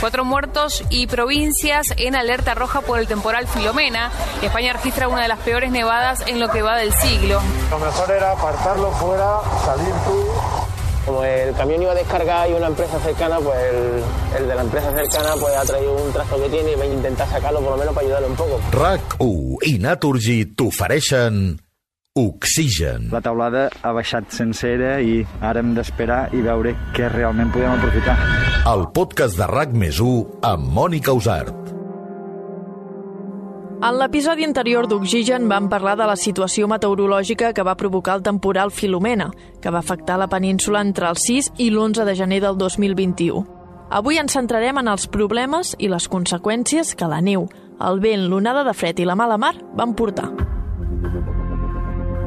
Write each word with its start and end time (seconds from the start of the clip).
Cuatro 0.00 0.24
muertos 0.24 0.82
y 0.90 1.06
provincias 1.06 1.86
en 1.96 2.14
alerta 2.14 2.54
roja 2.54 2.82
por 2.82 2.98
el 2.98 3.06
temporal 3.06 3.46
Filomena. 3.46 4.10
España 4.42 4.72
registra 4.74 5.08
una 5.08 5.22
de 5.22 5.28
las 5.28 5.38
peores 5.38 5.70
nevadas 5.70 6.22
en 6.26 6.40
lo 6.40 6.48
que 6.50 6.62
va 6.62 6.76
del 6.76 6.92
siglo. 6.92 7.40
Lo 7.70 7.78
mejor 7.78 8.10
era 8.10 8.32
apartarlo 8.32 8.90
fuera, 8.92 9.38
salir 9.64 9.94
tú. 10.04 10.26
Como 11.06 11.22
el 11.22 11.54
camión 11.54 11.82
iba 11.82 11.92
a 11.92 11.94
descargar 11.94 12.48
y 12.50 12.54
una 12.54 12.66
empresa 12.68 12.98
cercana, 13.00 13.38
pues 13.38 13.58
el, 13.58 14.02
el 14.42 14.48
de 14.48 14.54
la 14.54 14.62
empresa 14.62 14.90
cercana 14.92 15.34
pues 15.38 15.54
ha 15.54 15.62
traído 15.64 15.92
un 15.94 16.12
trazo 16.12 16.36
que 16.36 16.48
tiene 16.48 16.72
y 16.72 16.74
va 16.76 16.84
a 16.84 16.86
intentar 16.86 17.28
sacarlo 17.28 17.60
por 17.60 17.72
lo 17.72 17.76
menos 17.76 17.94
para 17.94 18.06
ayudarle 18.06 18.28
un 18.28 18.36
poco. 18.36 18.60
RAC1 18.72 19.58
i 19.68 19.78
Naturgy 19.78 20.44
t'ofereixen 20.46 21.60
Oxigen. 22.16 23.08
La 23.10 23.18
taulada 23.18 23.64
ha 23.82 23.90
baixat 23.90 24.28
sencera 24.30 25.00
i 25.02 25.16
ara 25.42 25.58
hem 25.58 25.72
d'esperar 25.74 26.28
i 26.30 26.44
veure 26.46 26.70
què 26.94 27.08
realment 27.10 27.50
podem 27.50 27.72
aprofitar. 27.72 28.14
El 28.70 28.84
podcast 28.94 29.34
de 29.34 29.48
RAC 29.50 29.74
més 29.74 29.98
1 29.98 30.44
amb 30.46 30.68
Mònica 30.76 31.10
Usart. 31.10 31.72
En 33.82 33.98
l'episodi 33.98 34.46
anterior 34.46 34.86
d'Oxigen 34.86 35.50
vam 35.50 35.66
parlar 35.66 35.96
de 35.98 36.06
la 36.06 36.14
situació 36.14 36.70
meteorològica 36.70 37.50
que 37.50 37.66
va 37.66 37.74
provocar 37.74 38.20
el 38.20 38.22
temporal 38.30 38.70
Filomena, 38.70 39.32
que 39.60 39.74
va 39.74 39.82
afectar 39.82 40.14
la 40.22 40.30
península 40.30 40.86
entre 40.86 41.10
el 41.10 41.18
6 41.18 41.50
i 41.58 41.72
l'11 41.72 42.06
de 42.06 42.14
gener 42.14 42.42
del 42.46 42.54
2021. 42.62 43.42
Avui 43.90 44.22
ens 44.22 44.38
centrarem 44.38 44.78
en 44.78 44.94
els 44.94 45.10
problemes 45.10 45.74
i 45.82 45.90
les 45.90 46.06
conseqüències 46.06 46.94
que 46.94 47.10
la 47.10 47.18
neu, 47.18 47.50
el 47.82 47.98
vent, 47.98 48.28
l'onada 48.30 48.62
de 48.62 48.72
fred 48.72 49.02
i 49.02 49.04
la 49.04 49.18
mala 49.18 49.34
mar 49.34 49.56
van 49.74 49.98
portar. 49.98 50.30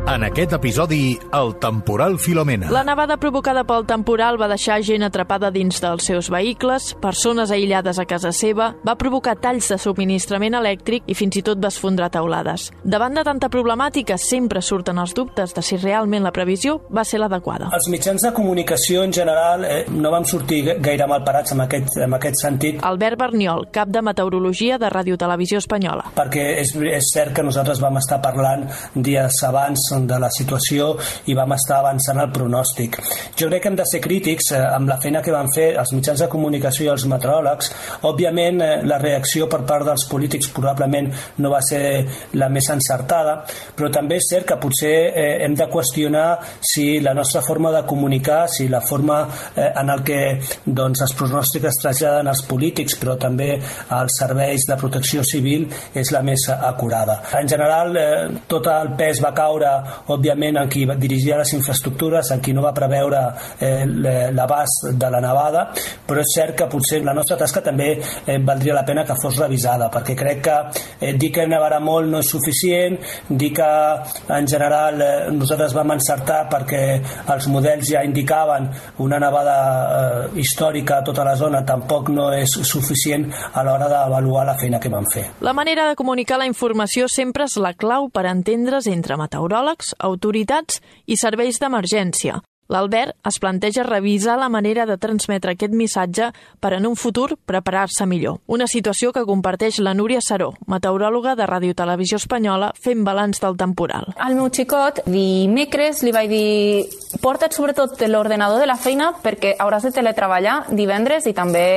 En 0.08 0.24
aquest 0.24 0.54
episodi, 0.56 1.18
el 1.36 1.50
temporal 1.60 2.14
Filomena. 2.18 2.70
La 2.72 2.86
nevada 2.88 3.18
provocada 3.20 3.66
pel 3.68 3.84
temporal 3.84 4.38
va 4.40 4.48
deixar 4.48 4.78
gent 4.80 5.04
atrapada 5.04 5.50
dins 5.52 5.82
dels 5.84 6.06
seus 6.08 6.30
vehicles, 6.32 6.94
persones 7.04 7.52
aïllades 7.52 8.00
a 8.00 8.06
casa 8.08 8.32
seva, 8.32 8.70
va 8.88 8.96
provocar 8.96 9.34
talls 9.44 9.68
de 9.68 9.78
subministrament 9.84 10.56
elèctric 10.56 11.10
i 11.12 11.16
fins 11.20 11.36
i 11.36 11.44
tot 11.44 11.60
va 11.60 11.68
esfondrar 11.68 12.08
taulades. 12.14 12.70
Davant 12.88 13.20
de 13.20 13.26
tanta 13.28 13.50
problemàtica, 13.52 14.16
sempre 14.16 14.62
surten 14.64 15.02
els 15.04 15.12
dubtes 15.18 15.52
de 15.58 15.66
si 15.66 15.76
realment 15.82 16.24
la 16.24 16.32
previsió 16.32 16.78
va 16.88 17.04
ser 17.04 17.20
l'adequada. 17.20 17.68
Els 17.76 17.92
mitjans 17.92 18.24
de 18.24 18.32
comunicació 18.32 19.04
en 19.04 19.12
general 19.12 19.68
eh, 19.68 19.82
no 19.92 20.16
vam 20.16 20.24
sortir 20.24 20.62
gaire 20.80 21.10
mal 21.12 21.28
parats 21.28 21.52
en 21.52 21.66
aquest, 21.66 22.00
en 22.08 22.16
aquest 22.16 22.40
sentit. 22.46 22.80
Albert 22.94 23.20
Berniol, 23.26 23.68
cap 23.76 23.92
de 23.92 24.06
Meteorologia 24.08 24.80
de 24.80 24.88
Ràdio 24.88 25.20
Televisió 25.20 25.60
Espanyola. 25.60 26.14
Perquè 26.16 26.48
és, 26.64 26.72
és 26.96 27.12
cert 27.12 27.36
que 27.36 27.44
nosaltres 27.44 27.84
vam 27.84 28.00
estar 28.00 28.24
parlant 28.24 28.70
dies 28.96 29.44
abans 29.44 29.97
de 30.06 30.20
la 30.20 30.30
situació 30.34 30.92
i 31.26 31.36
vam 31.38 31.54
estar 31.56 31.80
avançant 31.82 32.20
el 32.22 32.32
pronòstic. 32.34 32.98
Jo 33.38 33.50
crec 33.50 33.64
que 33.64 33.72
hem 33.72 33.78
de 33.80 33.86
ser 33.90 34.02
crítics 34.04 34.52
eh, 34.54 34.62
amb 34.62 34.90
la 34.92 35.00
feina 35.02 35.22
que 35.24 35.34
van 35.34 35.50
fer 35.54 35.68
els 35.80 35.94
mitjans 35.96 36.22
de 36.24 36.30
comunicació 36.32 36.86
i 36.88 36.92
els 36.94 37.06
meteoròlegs. 37.10 37.72
Òbviament, 38.10 38.62
eh, 38.62 38.70
la 38.88 39.00
reacció 39.02 39.48
per 39.52 39.64
part 39.68 39.88
dels 39.88 40.08
polítics 40.10 40.52
probablement 40.56 41.10
no 41.44 41.52
va 41.54 41.62
ser 41.66 41.82
la 42.40 42.50
més 42.54 42.70
encertada, 42.74 43.40
però 43.78 43.92
també 43.94 44.20
és 44.22 44.30
cert 44.32 44.48
que 44.50 44.60
potser 44.62 44.96
eh, 45.08 45.28
hem 45.46 45.56
de 45.58 45.70
qüestionar 45.72 46.28
si 46.62 47.00
la 47.04 47.16
nostra 47.18 47.42
forma 47.46 47.72
de 47.74 47.84
comunicar, 47.88 48.46
si 48.52 48.68
la 48.68 48.82
forma 48.82 49.18
en 49.56 49.90
el 49.90 50.02
que 50.06 50.20
doncs, 50.66 51.02
els 51.04 51.14
pronòstics 51.18 51.70
es 51.70 51.80
traslladen 51.82 52.30
als 52.30 52.44
polítics, 52.48 52.96
però 53.00 53.16
també 53.20 53.56
als 53.96 54.18
serveis 54.20 54.66
de 54.68 54.78
protecció 54.80 55.24
civil, 55.26 55.68
és 55.98 56.12
la 56.14 56.22
més 56.26 56.48
acurada. 56.54 57.20
En 57.40 57.50
general, 57.50 57.96
tot 58.50 58.68
el 58.72 58.94
pes 59.00 59.22
va 59.24 59.34
caure 59.38 59.72
òbviament 60.14 60.62
en 60.62 60.70
qui 60.70 60.86
dirigia 60.98 61.38
les 61.38 61.54
infraestructures, 61.58 62.32
en 62.32 62.42
qui 62.42 62.54
no 62.54 62.64
va 62.66 62.74
preveure 62.76 63.22
eh, 63.60 63.86
l'abast 64.34 64.92
de 64.94 65.12
la 65.12 65.22
nevada, 65.24 65.68
però 66.08 66.22
és 66.24 66.34
cert 66.36 66.56
que 66.58 66.70
potser 66.72 67.02
la 67.06 67.16
nostra 67.18 67.38
tasca 67.38 67.62
també 67.64 67.94
eh, 67.98 68.38
valdria 68.40 68.76
la 68.78 68.86
pena 68.86 69.06
que 69.06 69.18
fos 69.20 69.40
revisada, 69.42 69.90
perquè 69.94 70.16
crec 70.18 70.44
que 70.48 70.58
eh, 71.00 71.14
dir 71.18 71.32
que 71.34 71.48
nevarà 71.48 71.80
molt 71.84 72.10
no 72.12 72.22
és 72.24 72.32
suficient, 72.32 72.98
dir 73.30 73.52
que 73.56 73.72
en 74.38 74.48
general 74.48 75.02
eh, 75.02 75.12
nosaltres 75.36 75.76
vam 75.78 75.96
encertar 75.98 76.44
perquè 76.52 76.84
els 77.34 77.48
models 77.52 77.92
ja 77.92 78.04
indicaven 78.06 78.70
una 79.04 79.20
nevada 79.20 79.58
eh, 79.58 80.40
històrica 80.42 81.00
a 81.00 81.06
tota 81.06 81.26
la 81.28 81.36
zona 81.36 81.64
tampoc 81.66 82.10
no 82.14 82.30
és 82.36 82.58
suficient 82.68 83.28
a 83.54 83.64
l'hora 83.64 83.90
d'avaluar 83.92 84.46
la 84.48 84.58
feina 84.58 84.80
que 84.80 84.90
vam 84.90 85.06
fer. 85.14 85.26
La 85.42 85.54
manera 85.54 85.88
de 85.90 85.96
comunicar 85.96 86.40
la 86.40 86.48
informació 86.50 87.08
sempre 87.12 87.48
és 87.48 87.58
la 87.62 87.74
clau 87.74 88.10
per 88.14 88.26
entendre's 88.30 88.88
entre 88.88 89.18
meteoròlegs, 89.20 89.67
autoritats 90.00 90.82
i 91.08 91.18
serveis 91.20 91.60
d'emergència. 91.60 92.40
L'Albert 92.68 93.16
es 93.28 93.40
planteja 93.40 93.84
revisar 93.88 94.38
la 94.38 94.50
manera 94.50 94.86
de 94.86 94.98
transmetre 95.00 95.54
aquest 95.54 95.72
missatge 95.72 96.32
per 96.60 96.74
en 96.76 96.86
un 96.86 96.98
futur 97.00 97.38
preparar-se 97.48 98.06
millor. 98.06 98.42
Una 98.46 98.68
situació 98.68 99.14
que 99.16 99.24
comparteix 99.28 99.80
la 99.80 99.94
Núria 99.96 100.20
Saró, 100.22 100.52
meteoròloga 100.68 101.38
de 101.40 101.48
Ràdio 101.48 101.76
Televisió 101.78 102.20
Espanyola, 102.20 102.74
fent 102.76 103.06
balanç 103.08 103.40
del 103.44 103.56
temporal. 103.56 104.12
Al 104.20 104.36
meu 104.36 104.50
xicot, 104.52 105.00
dimecres, 105.08 106.04
li 106.04 106.12
vaig 106.12 106.28
dir 106.32 107.20
porta't 107.24 107.56
sobretot 107.56 108.04
l'ordenador 108.08 108.60
de 108.60 108.68
la 108.68 108.76
feina 108.76 109.14
perquè 109.24 109.56
hauràs 109.58 109.88
de 109.88 109.94
teletreballar 109.96 110.58
divendres 110.76 111.28
i 111.32 111.34
també 111.38 111.68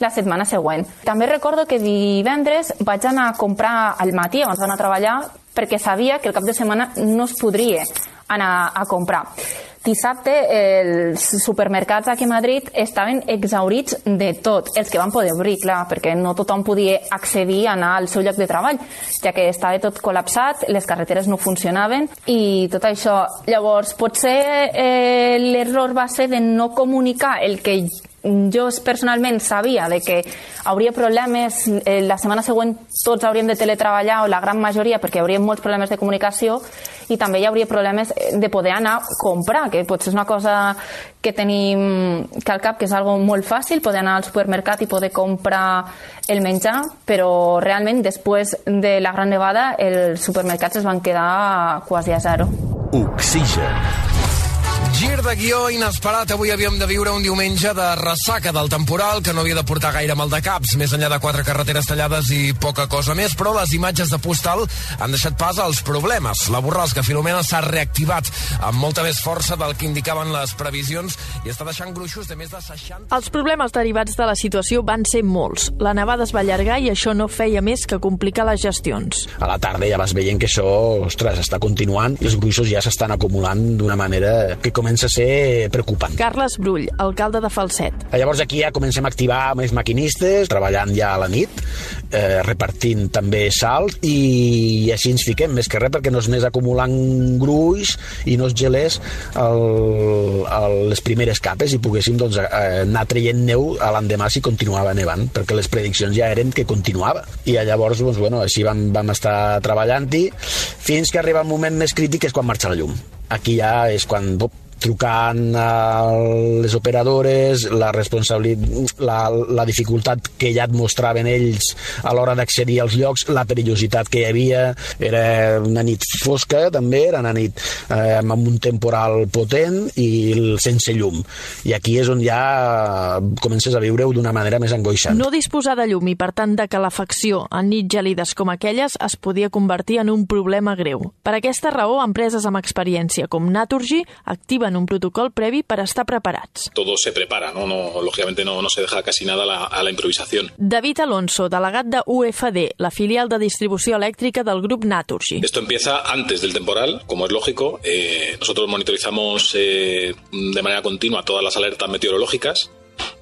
la 0.00 0.12
setmana 0.12 0.44
següent. 0.44 0.84
També 1.04 1.28
recordo 1.28 1.64
que 1.68 1.80
divendres 1.80 2.74
vaig 2.84 3.08
anar 3.08 3.30
a 3.30 3.36
comprar 3.40 3.94
al 3.96 4.12
matí 4.12 4.44
abans 4.44 4.60
d'anar 4.60 4.76
a 4.76 4.84
treballar 4.84 5.16
perquè 5.56 5.80
sabia 5.80 6.20
que 6.20 6.28
el 6.28 6.36
cap 6.36 6.44
de 6.44 6.54
setmana 6.56 6.90
no 6.96 7.24
es 7.24 7.36
podria 7.40 7.84
anar 8.28 8.70
a 8.74 8.86
comprar. 8.86 9.24
Dissabte 9.80 10.32
els 10.52 11.22
supermercats 11.40 12.10
aquí 12.12 12.26
a 12.26 12.28
Madrid 12.28 12.66
estaven 12.76 13.22
exaurits 13.32 13.96
de 14.04 14.34
tot, 14.44 14.68
els 14.76 14.90
que 14.92 15.00
van 15.00 15.12
poder 15.14 15.32
obrir, 15.32 15.56
clar, 15.62 15.86
perquè 15.88 16.12
no 16.18 16.34
tothom 16.36 16.60
podia 16.66 16.98
accedir 17.16 17.62
a 17.66 17.78
anar 17.78 17.94
al 17.96 18.10
seu 18.12 18.20
lloc 18.20 18.36
de 18.36 18.48
treball, 18.50 18.76
ja 19.24 19.32
que 19.32 19.48
estava 19.48 19.80
tot 19.80 20.02
col·lapsat, 20.04 20.66
les 20.68 20.84
carreteres 20.84 21.30
no 21.32 21.40
funcionaven 21.40 22.10
i 22.28 22.68
tot 22.68 22.84
això. 22.90 23.22
Llavors, 23.48 23.94
potser 23.96 24.36
eh, 24.68 25.40
l'error 25.40 25.96
va 25.96 26.10
ser 26.12 26.28
de 26.28 26.44
no 26.44 26.74
comunicar 26.76 27.38
el 27.46 27.62
que 27.64 27.78
jo 28.22 28.68
personalment 28.84 29.40
sabia 29.40 29.88
de 29.88 30.00
que 30.00 30.24
hauria 30.64 30.92
problemes 30.92 31.66
eh, 31.68 32.00
la 32.02 32.18
setmana 32.18 32.42
següent 32.44 32.74
tots 33.04 33.24
hauríem 33.24 33.48
de 33.48 33.56
teletreballar 33.56 34.22
o 34.24 34.28
la 34.28 34.40
gran 34.40 34.60
majoria 34.60 35.00
perquè 35.00 35.18
hi 35.18 35.22
hauria 35.24 35.40
molts 35.40 35.62
problemes 35.64 35.90
de 35.90 35.96
comunicació 35.96 36.60
i 37.08 37.16
també 37.16 37.40
hi 37.40 37.46
hauria 37.48 37.66
problemes 37.66 38.12
de 38.12 38.50
poder 38.52 38.74
anar 38.76 38.98
a 38.98 39.16
comprar 39.18 39.68
que 39.70 39.84
potser 39.88 40.10
és 40.10 40.18
una 40.18 40.26
cosa 40.28 40.76
que 41.20 41.32
tenim 41.32 42.26
que 42.44 42.52
al 42.52 42.60
cap 42.60 42.78
que 42.78 42.84
és 42.84 42.92
algo 42.92 43.16
molt 43.18 43.46
fàcil 43.46 43.80
poder 43.80 44.04
anar 44.04 44.18
al 44.18 44.28
supermercat 44.28 44.82
i 44.82 44.90
poder 44.90 45.10
comprar 45.12 45.84
el 46.28 46.42
menjar 46.44 46.82
però 47.06 47.58
realment 47.60 48.02
després 48.04 48.56
de 48.66 48.98
la 49.00 49.12
gran 49.16 49.32
nevada 49.32 49.72
els 49.78 50.20
supermercats 50.20 50.82
es 50.82 50.84
van 50.84 51.00
quedar 51.00 51.82
quasi 51.88 52.12
a 52.12 52.20
zero 52.20 52.48
Oxigen. 52.92 54.09
Gir 55.10 55.24
de 55.26 55.32
guió 55.34 55.58
inesperat. 55.74 56.30
Avui 56.30 56.52
havíem 56.54 56.76
de 56.78 56.86
viure 56.86 57.10
un 57.10 57.24
diumenge 57.24 57.72
de 57.74 57.86
ressaca 57.98 58.52
del 58.54 58.68
temporal 58.70 59.18
que 59.26 59.32
no 59.34 59.40
havia 59.42 59.56
de 59.56 59.64
portar 59.66 59.90
gaire 59.96 60.14
mal 60.14 60.30
de 60.30 60.38
caps, 60.38 60.76
més 60.78 60.92
enllà 60.94 61.08
de 61.10 61.18
quatre 61.18 61.42
carreteres 61.42 61.88
tallades 61.88 62.28
i 62.30 62.52
poca 62.54 62.84
cosa 62.86 63.16
més, 63.18 63.34
però 63.34 63.50
les 63.56 63.72
imatges 63.74 64.12
de 64.12 64.20
postal 64.22 64.62
han 65.00 65.10
deixat 65.10 65.34
pas 65.40 65.58
als 65.58 65.80
problemes. 65.82 66.44
La 66.54 66.60
borrasca 66.62 67.02
Filomena 67.02 67.40
s'ha 67.42 67.58
reactivat 67.64 68.30
amb 68.60 68.78
molta 68.78 69.02
més 69.02 69.18
força 69.24 69.58
del 69.58 69.74
que 69.74 69.88
indicaven 69.88 70.30
les 70.30 70.54
previsions 70.54 71.18
i 71.42 71.50
està 71.50 71.66
deixant 71.66 71.90
gruixos 71.96 72.30
de 72.30 72.38
més 72.38 72.54
de 72.54 72.62
60... 72.62 73.10
Els 73.10 73.32
problemes 73.34 73.74
derivats 73.74 74.14
de 74.14 74.30
la 74.30 74.38
situació 74.38 74.84
van 74.86 75.02
ser 75.10 75.24
molts. 75.26 75.72
La 75.82 75.96
nevada 75.96 76.22
es 76.22 76.34
va 76.36 76.44
allargar 76.44 76.78
i 76.78 76.92
això 76.94 77.16
no 77.18 77.26
feia 77.26 77.64
més 77.66 77.82
que 77.82 77.98
complicar 77.98 78.46
les 78.46 78.62
gestions. 78.62 79.26
A 79.42 79.50
la 79.50 79.58
tarda 79.58 79.90
ja 79.90 79.98
vas 79.98 80.14
veient 80.14 80.38
que 80.38 80.46
això, 80.46 80.70
ostres, 81.10 81.42
està 81.42 81.58
continuant 81.58 82.14
i 82.20 82.30
els 82.30 82.38
gruixos 82.38 82.70
ja 82.70 82.84
s'estan 82.84 83.18
acumulant 83.18 83.66
d'una 83.80 83.98
manera 83.98 84.54
que 84.62 84.70
comença 84.70 84.99
a 85.06 85.10
ser 85.12 85.70
preocupant. 85.72 86.14
Carles 86.18 86.56
Brull, 86.60 86.88
alcalde 86.98 87.40
de 87.42 87.50
Falset. 87.52 88.06
Llavors 88.12 88.42
aquí 88.44 88.62
ja 88.64 88.72
comencem 88.74 89.06
a 89.06 89.10
activar 89.12 89.40
més 89.58 89.74
maquinistes, 89.76 90.50
treballant 90.50 90.92
ja 90.96 91.14
a 91.14 91.20
la 91.22 91.28
nit, 91.32 91.62
eh, 92.10 92.40
repartint 92.46 93.08
també 93.14 93.46
salt 93.54 94.00
i, 94.06 94.86
i 94.86 94.92
així 94.94 95.14
ens 95.14 95.24
fiquem, 95.26 95.54
més 95.56 95.68
que 95.70 95.80
res 95.82 95.92
perquè 95.94 96.12
no 96.12 96.22
es 96.22 96.28
anés 96.30 96.46
acumulant 96.46 96.94
gruix 97.40 97.96
i 98.30 98.36
no 98.40 98.48
es 98.50 98.56
gelés 98.56 99.00
el, 99.38 100.44
el, 100.44 100.76
les 100.92 101.02
primeres 101.04 101.40
capes 101.42 101.74
i 101.74 101.80
poguéssim 101.82 102.18
doncs, 102.20 102.38
eh, 102.42 102.82
anar 102.84 103.06
traient 103.10 103.40
neu 103.46 103.74
a 103.80 103.90
l'endemà 103.94 104.30
si 104.30 104.42
continuava 104.44 104.94
nevant, 104.96 105.26
perquè 105.34 105.56
les 105.58 105.70
prediccions 105.70 106.16
ja 106.16 106.30
eren 106.30 106.54
que 106.54 106.66
continuava. 106.68 107.24
I 107.48 107.58
llavors, 107.66 108.02
doncs, 108.02 108.18
bueno, 108.20 108.42
així 108.44 108.64
vam, 108.66 108.88
vam 108.94 109.12
estar 109.14 109.60
treballant-hi 109.64 110.28
fins 110.36 111.10
que 111.10 111.20
arriba 111.20 111.44
un 111.46 111.52
moment 111.52 111.76
més 111.80 111.94
crític 111.96 112.24
que 112.24 112.30
és 112.30 112.36
quan 112.36 112.48
marxa 112.48 112.70
la 112.72 112.78
llum. 112.80 112.94
Aquí 113.30 113.58
ja 113.60 113.88
és 113.92 114.06
quan 114.10 114.34
bop, 114.40 114.54
trucant 114.80 115.54
a 115.58 115.70
les 116.62 116.74
operadores, 116.74 117.66
la 117.70 117.90
responsabilitat, 117.94 119.00
la, 119.04 119.20
la 119.30 119.66
dificultat 119.68 120.32
que 120.40 120.52
ja 120.56 120.66
et 120.68 120.74
mostraven 120.74 121.28
ells 121.30 121.74
a 122.04 122.14
l'hora 122.16 122.36
d'accedir 122.38 122.80
als 122.82 122.96
llocs, 122.98 123.26
la 123.30 123.44
perillositat 123.48 124.08
que 124.10 124.24
hi 124.24 124.28
havia, 124.30 124.64
era 124.98 125.60
una 125.60 125.84
nit 125.86 126.04
fosca 126.22 126.68
també, 126.72 127.04
era 127.10 127.20
una 127.22 127.34
nit 127.36 127.60
eh, 127.90 128.18
amb 128.20 128.48
un 128.48 128.58
temporal 128.62 129.26
potent 129.32 129.82
i 130.00 130.56
sense 130.62 130.94
llum. 130.96 131.20
I 131.68 131.74
aquí 131.76 131.96
és 132.00 132.08
on 132.12 132.22
ja 132.24 133.20
comences 133.42 133.74
a 133.74 133.82
viure-ho 133.82 134.14
d'una 134.16 134.34
manera 134.36 134.60
més 134.62 134.72
angoixant. 134.76 135.18
No 135.18 135.30
disposar 135.32 135.76
de 135.78 135.86
llum 135.90 136.08
i, 136.10 136.16
per 136.18 136.32
tant, 136.36 136.56
de 136.58 136.66
calefacció 136.70 137.44
en 137.50 137.70
nits 137.72 137.90
gèlides 137.92 138.34
com 138.38 138.52
aquelles 138.52 138.96
es 139.00 139.16
podia 139.16 139.50
convertir 139.50 140.00
en 140.02 140.10
un 140.12 140.26
problema 140.30 140.74
greu. 140.78 141.10
Per 141.22 141.34
aquesta 141.36 141.72
raó, 141.74 142.00
empreses 142.04 142.46
amb 142.48 142.60
experiència 142.60 143.28
com 143.30 143.50
Naturgy 143.52 144.02
activen 144.24 144.69
un 144.76 144.86
protocol 144.86 145.32
previ 145.32 145.62
per 145.62 145.80
estar 145.80 146.06
preparats. 146.06 146.70
Todo 146.74 146.96
se 146.96 147.12
prepara, 147.12 147.52
¿no? 147.52 147.66
no 147.66 148.02
lógicamente 148.02 148.44
no, 148.44 148.60
no 148.62 148.68
se 148.70 148.82
deja 148.82 149.02
casi 149.02 149.24
nada 149.24 149.44
a 149.44 149.46
la, 149.46 149.64
a 149.64 149.82
la 149.82 149.90
improvisación. 149.90 150.52
David 150.56 151.00
Alonso, 151.00 151.48
delegat 151.48 151.86
de 151.86 152.02
UFD, 152.06 152.74
la 152.78 152.90
filial 152.90 153.28
de 153.28 153.38
distribució 153.38 153.96
elèctrica 153.96 154.44
del 154.44 154.62
grup 154.62 154.84
Naturgy. 154.84 155.40
Esto 155.42 155.60
empieza 155.60 156.00
antes 156.10 156.40
del 156.40 156.52
temporal, 156.52 157.02
como 157.06 157.26
es 157.26 157.32
lógico. 157.32 157.80
Eh, 157.82 158.36
nosotros 158.38 158.68
monitorizamos 158.68 159.50
eh, 159.54 160.14
de 160.32 160.62
manera 160.62 160.82
continua 160.82 161.24
todas 161.24 161.42
las 161.42 161.56
alertas 161.56 161.88
meteorológicas 161.88 162.70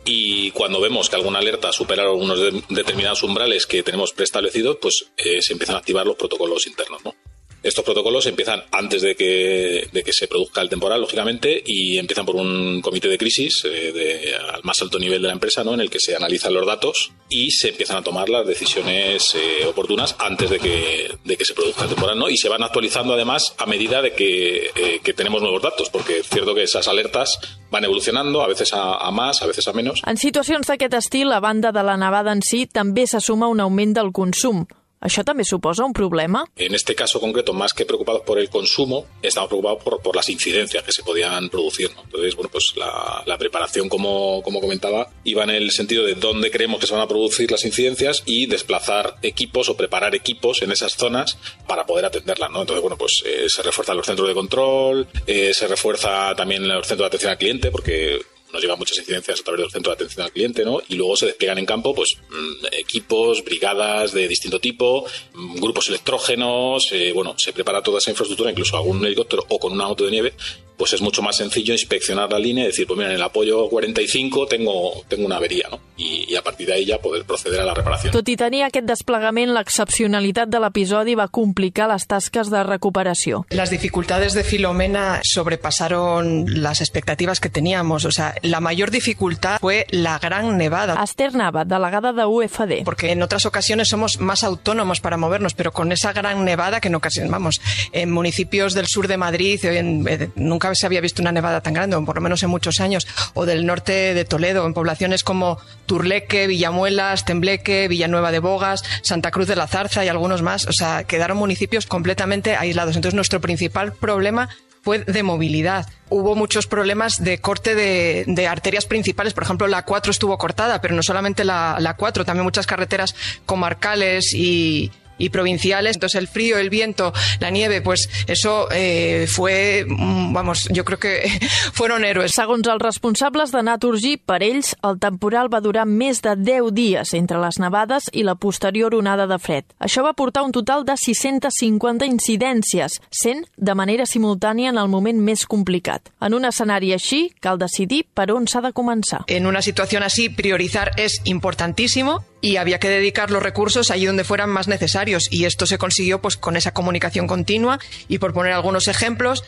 y 0.04 0.50
cuando 0.52 0.80
vemos 0.80 1.10
que 1.10 1.16
alguna 1.16 1.38
alerta 1.38 1.72
supera 1.72 2.10
unos 2.10 2.40
de, 2.40 2.62
determinados 2.70 3.22
umbrales 3.22 3.66
que 3.66 3.82
tenemos 3.82 4.12
preestablecidos, 4.12 4.78
pues 4.80 5.06
eh, 5.16 5.42
se 5.42 5.52
empiezan 5.52 5.76
a 5.76 5.80
activar 5.80 6.06
los 6.06 6.16
protocolos 6.16 6.66
internos. 6.66 7.04
¿no? 7.04 7.14
Estos 7.62 7.84
protocolos 7.84 8.26
empiezan 8.26 8.62
antes 8.70 9.02
de 9.02 9.16
que, 9.16 9.88
de 9.92 10.02
que 10.02 10.12
se 10.12 10.28
produzca 10.28 10.60
el 10.60 10.68
temporal, 10.68 11.00
lógicamente, 11.00 11.62
y 11.66 11.98
empiezan 11.98 12.24
por 12.24 12.36
un 12.36 12.80
comité 12.80 13.08
de 13.08 13.18
crisis 13.18 13.64
eh, 13.64 13.92
de, 13.92 14.34
al 14.36 14.62
más 14.62 14.80
alto 14.80 14.98
nivel 14.98 15.20
de 15.20 15.28
la 15.28 15.34
empresa, 15.34 15.64
¿no? 15.64 15.74
en 15.74 15.80
el 15.80 15.90
que 15.90 15.98
se 15.98 16.14
analizan 16.14 16.54
los 16.54 16.66
datos 16.66 17.12
y 17.28 17.50
se 17.50 17.70
empiezan 17.70 17.96
a 17.96 18.02
tomar 18.02 18.28
las 18.28 18.46
decisiones 18.46 19.34
eh, 19.34 19.66
oportunas 19.66 20.14
antes 20.18 20.50
de 20.50 20.58
que, 20.58 21.10
de 21.24 21.36
que 21.36 21.44
se 21.44 21.54
produzca 21.54 21.82
el 21.82 21.90
temporal. 21.90 22.18
¿no? 22.18 22.30
Y 22.30 22.36
se 22.36 22.48
van 22.48 22.62
actualizando, 22.62 23.14
además, 23.14 23.54
a 23.58 23.66
medida 23.66 24.02
de 24.02 24.12
que, 24.12 24.70
eh, 24.74 25.00
que 25.02 25.12
tenemos 25.12 25.42
nuevos 25.42 25.62
datos, 25.62 25.90
porque 25.90 26.18
es 26.18 26.28
cierto 26.28 26.54
que 26.54 26.62
esas 26.62 26.86
alertas 26.86 27.38
van 27.70 27.84
evolucionando, 27.84 28.42
a 28.42 28.48
veces 28.48 28.70
a, 28.72 29.10
más, 29.10 29.42
a 29.42 29.46
veces 29.46 29.66
a 29.68 29.72
menos. 29.72 30.02
En 30.06 30.16
situacions 30.16 30.68
d'aquest 30.68 30.94
estil, 30.94 31.32
a 31.32 31.40
banda 31.40 31.72
de 31.72 31.82
la 31.84 31.96
nevada 32.00 32.32
en 32.32 32.42
si, 32.42 32.66
també 32.66 33.06
se 33.06 33.20
suma 33.20 33.48
un 33.48 33.60
augment 33.60 33.96
del 33.96 34.12
consum. 34.12 34.64
¿Això 35.00 35.22
també 35.22 35.44
suposa 35.46 35.84
un 35.86 35.92
problema? 35.94 36.44
En 36.56 36.74
este 36.74 36.94
caso 36.94 37.20
concreto, 37.20 37.52
más 37.52 37.72
que 37.72 37.86
preocupados 37.86 38.22
por 38.22 38.38
el 38.38 38.50
consumo, 38.50 39.06
estamos 39.22 39.48
preocupados 39.48 39.82
por, 39.82 40.02
por 40.02 40.16
las 40.16 40.28
incidencias 40.28 40.82
que 40.82 40.92
se 40.92 41.04
podían 41.04 41.48
producir. 41.50 41.90
¿no? 41.94 42.02
Entonces, 42.02 42.34
bueno, 42.34 42.50
pues 42.50 42.74
la, 42.76 43.38
preparación, 43.38 43.88
como, 43.88 44.42
como, 44.42 44.60
comentaba, 44.60 45.10
iba 45.22 45.44
en 45.44 45.50
el 45.50 45.70
sentido 45.70 46.04
de 46.04 46.14
dónde 46.14 46.50
creemos 46.50 46.80
que 46.80 46.88
se 46.88 46.94
van 46.94 47.02
a 47.02 47.08
producir 47.08 47.50
las 47.52 47.64
incidencias 47.64 48.24
y 48.26 48.46
desplazar 48.46 49.16
equipos 49.22 49.68
o 49.68 49.76
preparar 49.76 50.16
equipos 50.16 50.62
en 50.62 50.72
esas 50.72 50.94
zonas 50.94 51.38
para 51.68 51.86
poder 51.86 52.04
atenderlas. 52.04 52.50
¿no? 52.50 52.62
Entonces, 52.62 52.82
bueno, 52.82 52.96
pues 52.98 53.22
eh, 53.24 53.46
se 53.48 53.62
refuerzan 53.62 53.96
los 53.96 54.06
centros 54.06 54.26
de 54.26 54.34
control, 54.34 55.06
eh, 55.26 55.54
se 55.54 55.68
refuerza 55.68 56.34
también 56.34 56.66
los 56.66 56.86
centros 56.88 57.04
de 57.04 57.06
atención 57.06 57.30
al 57.30 57.38
cliente, 57.38 57.70
porque 57.70 58.20
nos 58.52 58.62
llevan 58.62 58.78
muchas 58.78 58.98
incidencias 58.98 59.40
a 59.40 59.42
través 59.42 59.60
del 59.62 59.70
centro 59.70 59.90
de 59.90 59.94
atención 59.94 60.24
al 60.24 60.32
cliente, 60.32 60.64
¿no? 60.64 60.80
Y 60.88 60.94
luego 60.96 61.16
se 61.16 61.26
despliegan 61.26 61.58
en 61.58 61.66
campo, 61.66 61.94
pues, 61.94 62.16
mm, 62.30 62.66
equipos, 62.72 63.44
brigadas 63.44 64.12
de 64.12 64.28
distinto 64.28 64.58
tipo, 64.58 65.06
mm, 65.34 65.60
grupos 65.60 65.88
electrógenos, 65.88 66.88
eh, 66.92 67.12
bueno, 67.12 67.34
se 67.36 67.52
prepara 67.52 67.82
toda 67.82 67.98
esa 67.98 68.10
infraestructura, 68.10 68.50
incluso 68.50 68.76
algún 68.76 69.04
helicóptero 69.04 69.44
o 69.48 69.58
con 69.58 69.72
una 69.72 69.84
auto 69.84 70.04
de 70.04 70.10
nieve, 70.10 70.34
pues 70.78 70.92
es 70.92 71.02
mucho 71.02 71.20
más 71.20 71.36
sencillo 71.36 71.74
inspeccionar 71.74 72.30
la 72.30 72.38
línea 72.38 72.64
y 72.64 72.68
decir, 72.68 72.86
pues 72.86 72.96
mira, 72.96 73.10
en 73.10 73.16
el 73.16 73.22
apoyo 73.22 73.68
45 73.68 74.46
tengo, 74.46 75.04
tengo 75.08 75.26
una 75.26 75.36
avería, 75.36 75.66
¿no? 75.70 75.80
Y, 75.96 76.32
y 76.32 76.36
a 76.36 76.42
partir 76.42 76.68
de 76.68 76.74
ahí 76.74 76.86
ya 76.86 76.98
poder 76.98 77.24
proceder 77.24 77.60
a 77.60 77.64
la 77.64 77.74
reparación. 77.74 78.12
Tot 78.12 78.28
i 78.30 78.36
tenir 78.38 78.62
aquest 78.64 78.86
desplegament, 78.86 79.50
l'excepcionalitat 79.56 80.48
de 80.48 80.60
l'episodi 80.62 81.16
va 81.18 81.26
complicar 81.28 81.88
les 81.90 82.06
tasques 82.06 82.50
de 82.50 82.62
recuperació. 82.62 83.44
Las 83.50 83.70
dificultades 83.70 84.34
de 84.34 84.44
Filomena 84.44 85.20
sobrepasaron 85.24 86.62
las 86.62 86.80
expectativas 86.80 87.40
que 87.40 87.50
teníamos. 87.50 88.04
O 88.04 88.12
sea, 88.12 88.34
la 88.42 88.60
mayor 88.60 88.90
dificultad 88.90 89.58
fue 89.60 89.86
la 89.90 90.18
gran 90.18 90.56
nevada. 90.56 91.02
Esther 91.02 91.34
Nava, 91.34 91.64
delegada 91.64 92.12
de 92.12 92.24
UFD. 92.24 92.84
Porque 92.84 93.12
en 93.12 93.22
otras 93.22 93.46
ocasiones 93.46 93.88
somos 93.88 94.20
más 94.20 94.44
autónomos 94.44 95.00
para 95.00 95.16
movernos, 95.16 95.54
pero 95.54 95.72
con 95.72 95.92
esa 95.92 96.12
gran 96.12 96.44
nevada 96.44 96.80
que 96.80 96.88
en 96.88 96.94
ocasiones, 96.94 97.30
vamos, 97.30 97.60
en 97.92 98.10
municipios 98.10 98.74
del 98.74 98.86
sur 98.86 99.08
de 99.08 99.16
Madrid, 99.16 99.64
en, 99.64 100.06
en, 100.08 100.52
nunca 100.68 100.74
se 100.74 100.86
había 100.86 101.00
visto 101.00 101.22
una 101.22 101.32
nevada 101.32 101.60
tan 101.60 101.74
grande, 101.74 101.96
o 101.96 102.04
por 102.04 102.16
lo 102.16 102.20
menos 102.20 102.42
en 102.42 102.50
muchos 102.50 102.80
años, 102.80 103.06
o 103.34 103.46
del 103.46 103.66
norte 103.66 104.14
de 104.14 104.24
Toledo, 104.24 104.66
en 104.66 104.74
poblaciones 104.74 105.24
como 105.24 105.58
Turleque, 105.86 106.46
Villamuelas, 106.46 107.24
Tembleque, 107.24 107.88
Villanueva 107.88 108.32
de 108.32 108.38
Bogas, 108.38 108.84
Santa 109.02 109.30
Cruz 109.30 109.48
de 109.48 109.56
la 109.56 109.66
Zarza 109.66 110.04
y 110.04 110.08
algunos 110.08 110.42
más. 110.42 110.66
O 110.66 110.72
sea, 110.72 111.04
quedaron 111.04 111.38
municipios 111.38 111.86
completamente 111.86 112.56
aislados. 112.56 112.96
Entonces, 112.96 113.14
nuestro 113.14 113.40
principal 113.40 113.92
problema 113.92 114.48
fue 114.82 115.00
de 115.00 115.22
movilidad. 115.22 115.86
Hubo 116.08 116.34
muchos 116.34 116.66
problemas 116.66 117.22
de 117.22 117.38
corte 117.38 117.74
de, 117.74 118.46
arterias 118.46 118.86
principales. 118.86 119.34
Por 119.34 119.42
ejemplo, 119.42 119.66
la 119.66 119.84
4 119.84 120.10
estuvo 120.10 120.38
cortada, 120.38 120.80
pero 120.80 120.94
no 120.94 121.02
solamente 121.02 121.44
la, 121.44 121.76
la 121.80 121.94
4, 121.94 122.24
también 122.24 122.44
muchas 122.44 122.66
carreteras 122.66 123.14
comarcales 123.44 124.32
y, 124.34 124.90
y 125.18 125.30
provinciales. 125.30 125.96
Entonces 125.96 126.18
el 126.18 126.28
frío, 126.28 126.58
el 126.58 126.70
viento, 126.70 127.12
la 127.40 127.50
nieve, 127.50 127.80
pues 127.80 128.08
eso 128.26 128.68
eh, 128.70 129.26
fue, 129.28 129.84
vamos, 129.88 130.68
yo 130.70 130.84
creo 130.84 130.98
que 130.98 131.30
fueron 131.72 132.04
héroes. 132.04 132.32
Segons 132.32 132.66
els 132.68 132.82
responsables 132.82 133.52
de 133.52 133.62
Naturgy, 133.62 134.16
per 134.16 134.42
ells 134.42 134.74
el 134.86 134.98
temporal 135.02 135.52
va 135.52 135.60
durar 135.64 135.86
més 135.86 136.22
de 136.22 136.34
10 136.36 136.72
dies 136.72 137.14
entre 137.14 137.40
les 137.42 137.58
nevades 137.58 138.08
i 138.12 138.24
la 138.26 138.36
posterior 138.38 138.94
onada 138.94 139.26
de 139.26 139.38
fred. 139.38 139.66
Això 139.78 140.04
va 140.06 140.14
portar 140.16 140.44
un 140.46 140.52
total 140.52 140.84
de 140.88 140.96
650 140.96 142.06
incidències, 142.06 143.00
sent 143.10 143.44
de 143.56 143.74
manera 143.74 144.06
simultània 144.06 144.70
en 144.70 144.78
el 144.78 144.88
moment 144.88 145.20
més 145.20 145.44
complicat. 145.46 146.12
En 146.20 146.34
un 146.34 146.48
escenari 146.48 146.92
així, 146.94 147.28
cal 147.40 147.58
decidir 147.58 148.04
per 148.14 148.30
on 148.32 148.46
s'ha 148.46 148.62
de 148.64 148.72
començar. 148.72 149.24
En 149.26 149.46
una 149.46 149.62
situació 149.62 149.98
així, 150.02 150.28
priorizar 150.30 150.92
és 150.96 151.18
importantíssimo 151.26 152.18
y 152.40 152.56
había 152.56 152.78
que 152.78 152.88
dedicar 152.88 153.30
los 153.30 153.42
recursos 153.42 153.90
allí 153.90 154.06
donde 154.06 154.24
fueran 154.24 154.50
más 154.50 154.68
necesarios. 154.68 155.28
Y 155.30 155.44
esto 155.44 155.66
se 155.66 155.78
consiguió 155.78 156.20
pues 156.20 156.36
con 156.36 156.56
esa 156.56 156.72
comunicación 156.72 157.26
continua 157.26 157.78
y 158.08 158.18
por 158.18 158.32
poner 158.32 158.52
algunos 158.52 158.88
ejemplos 158.88 159.44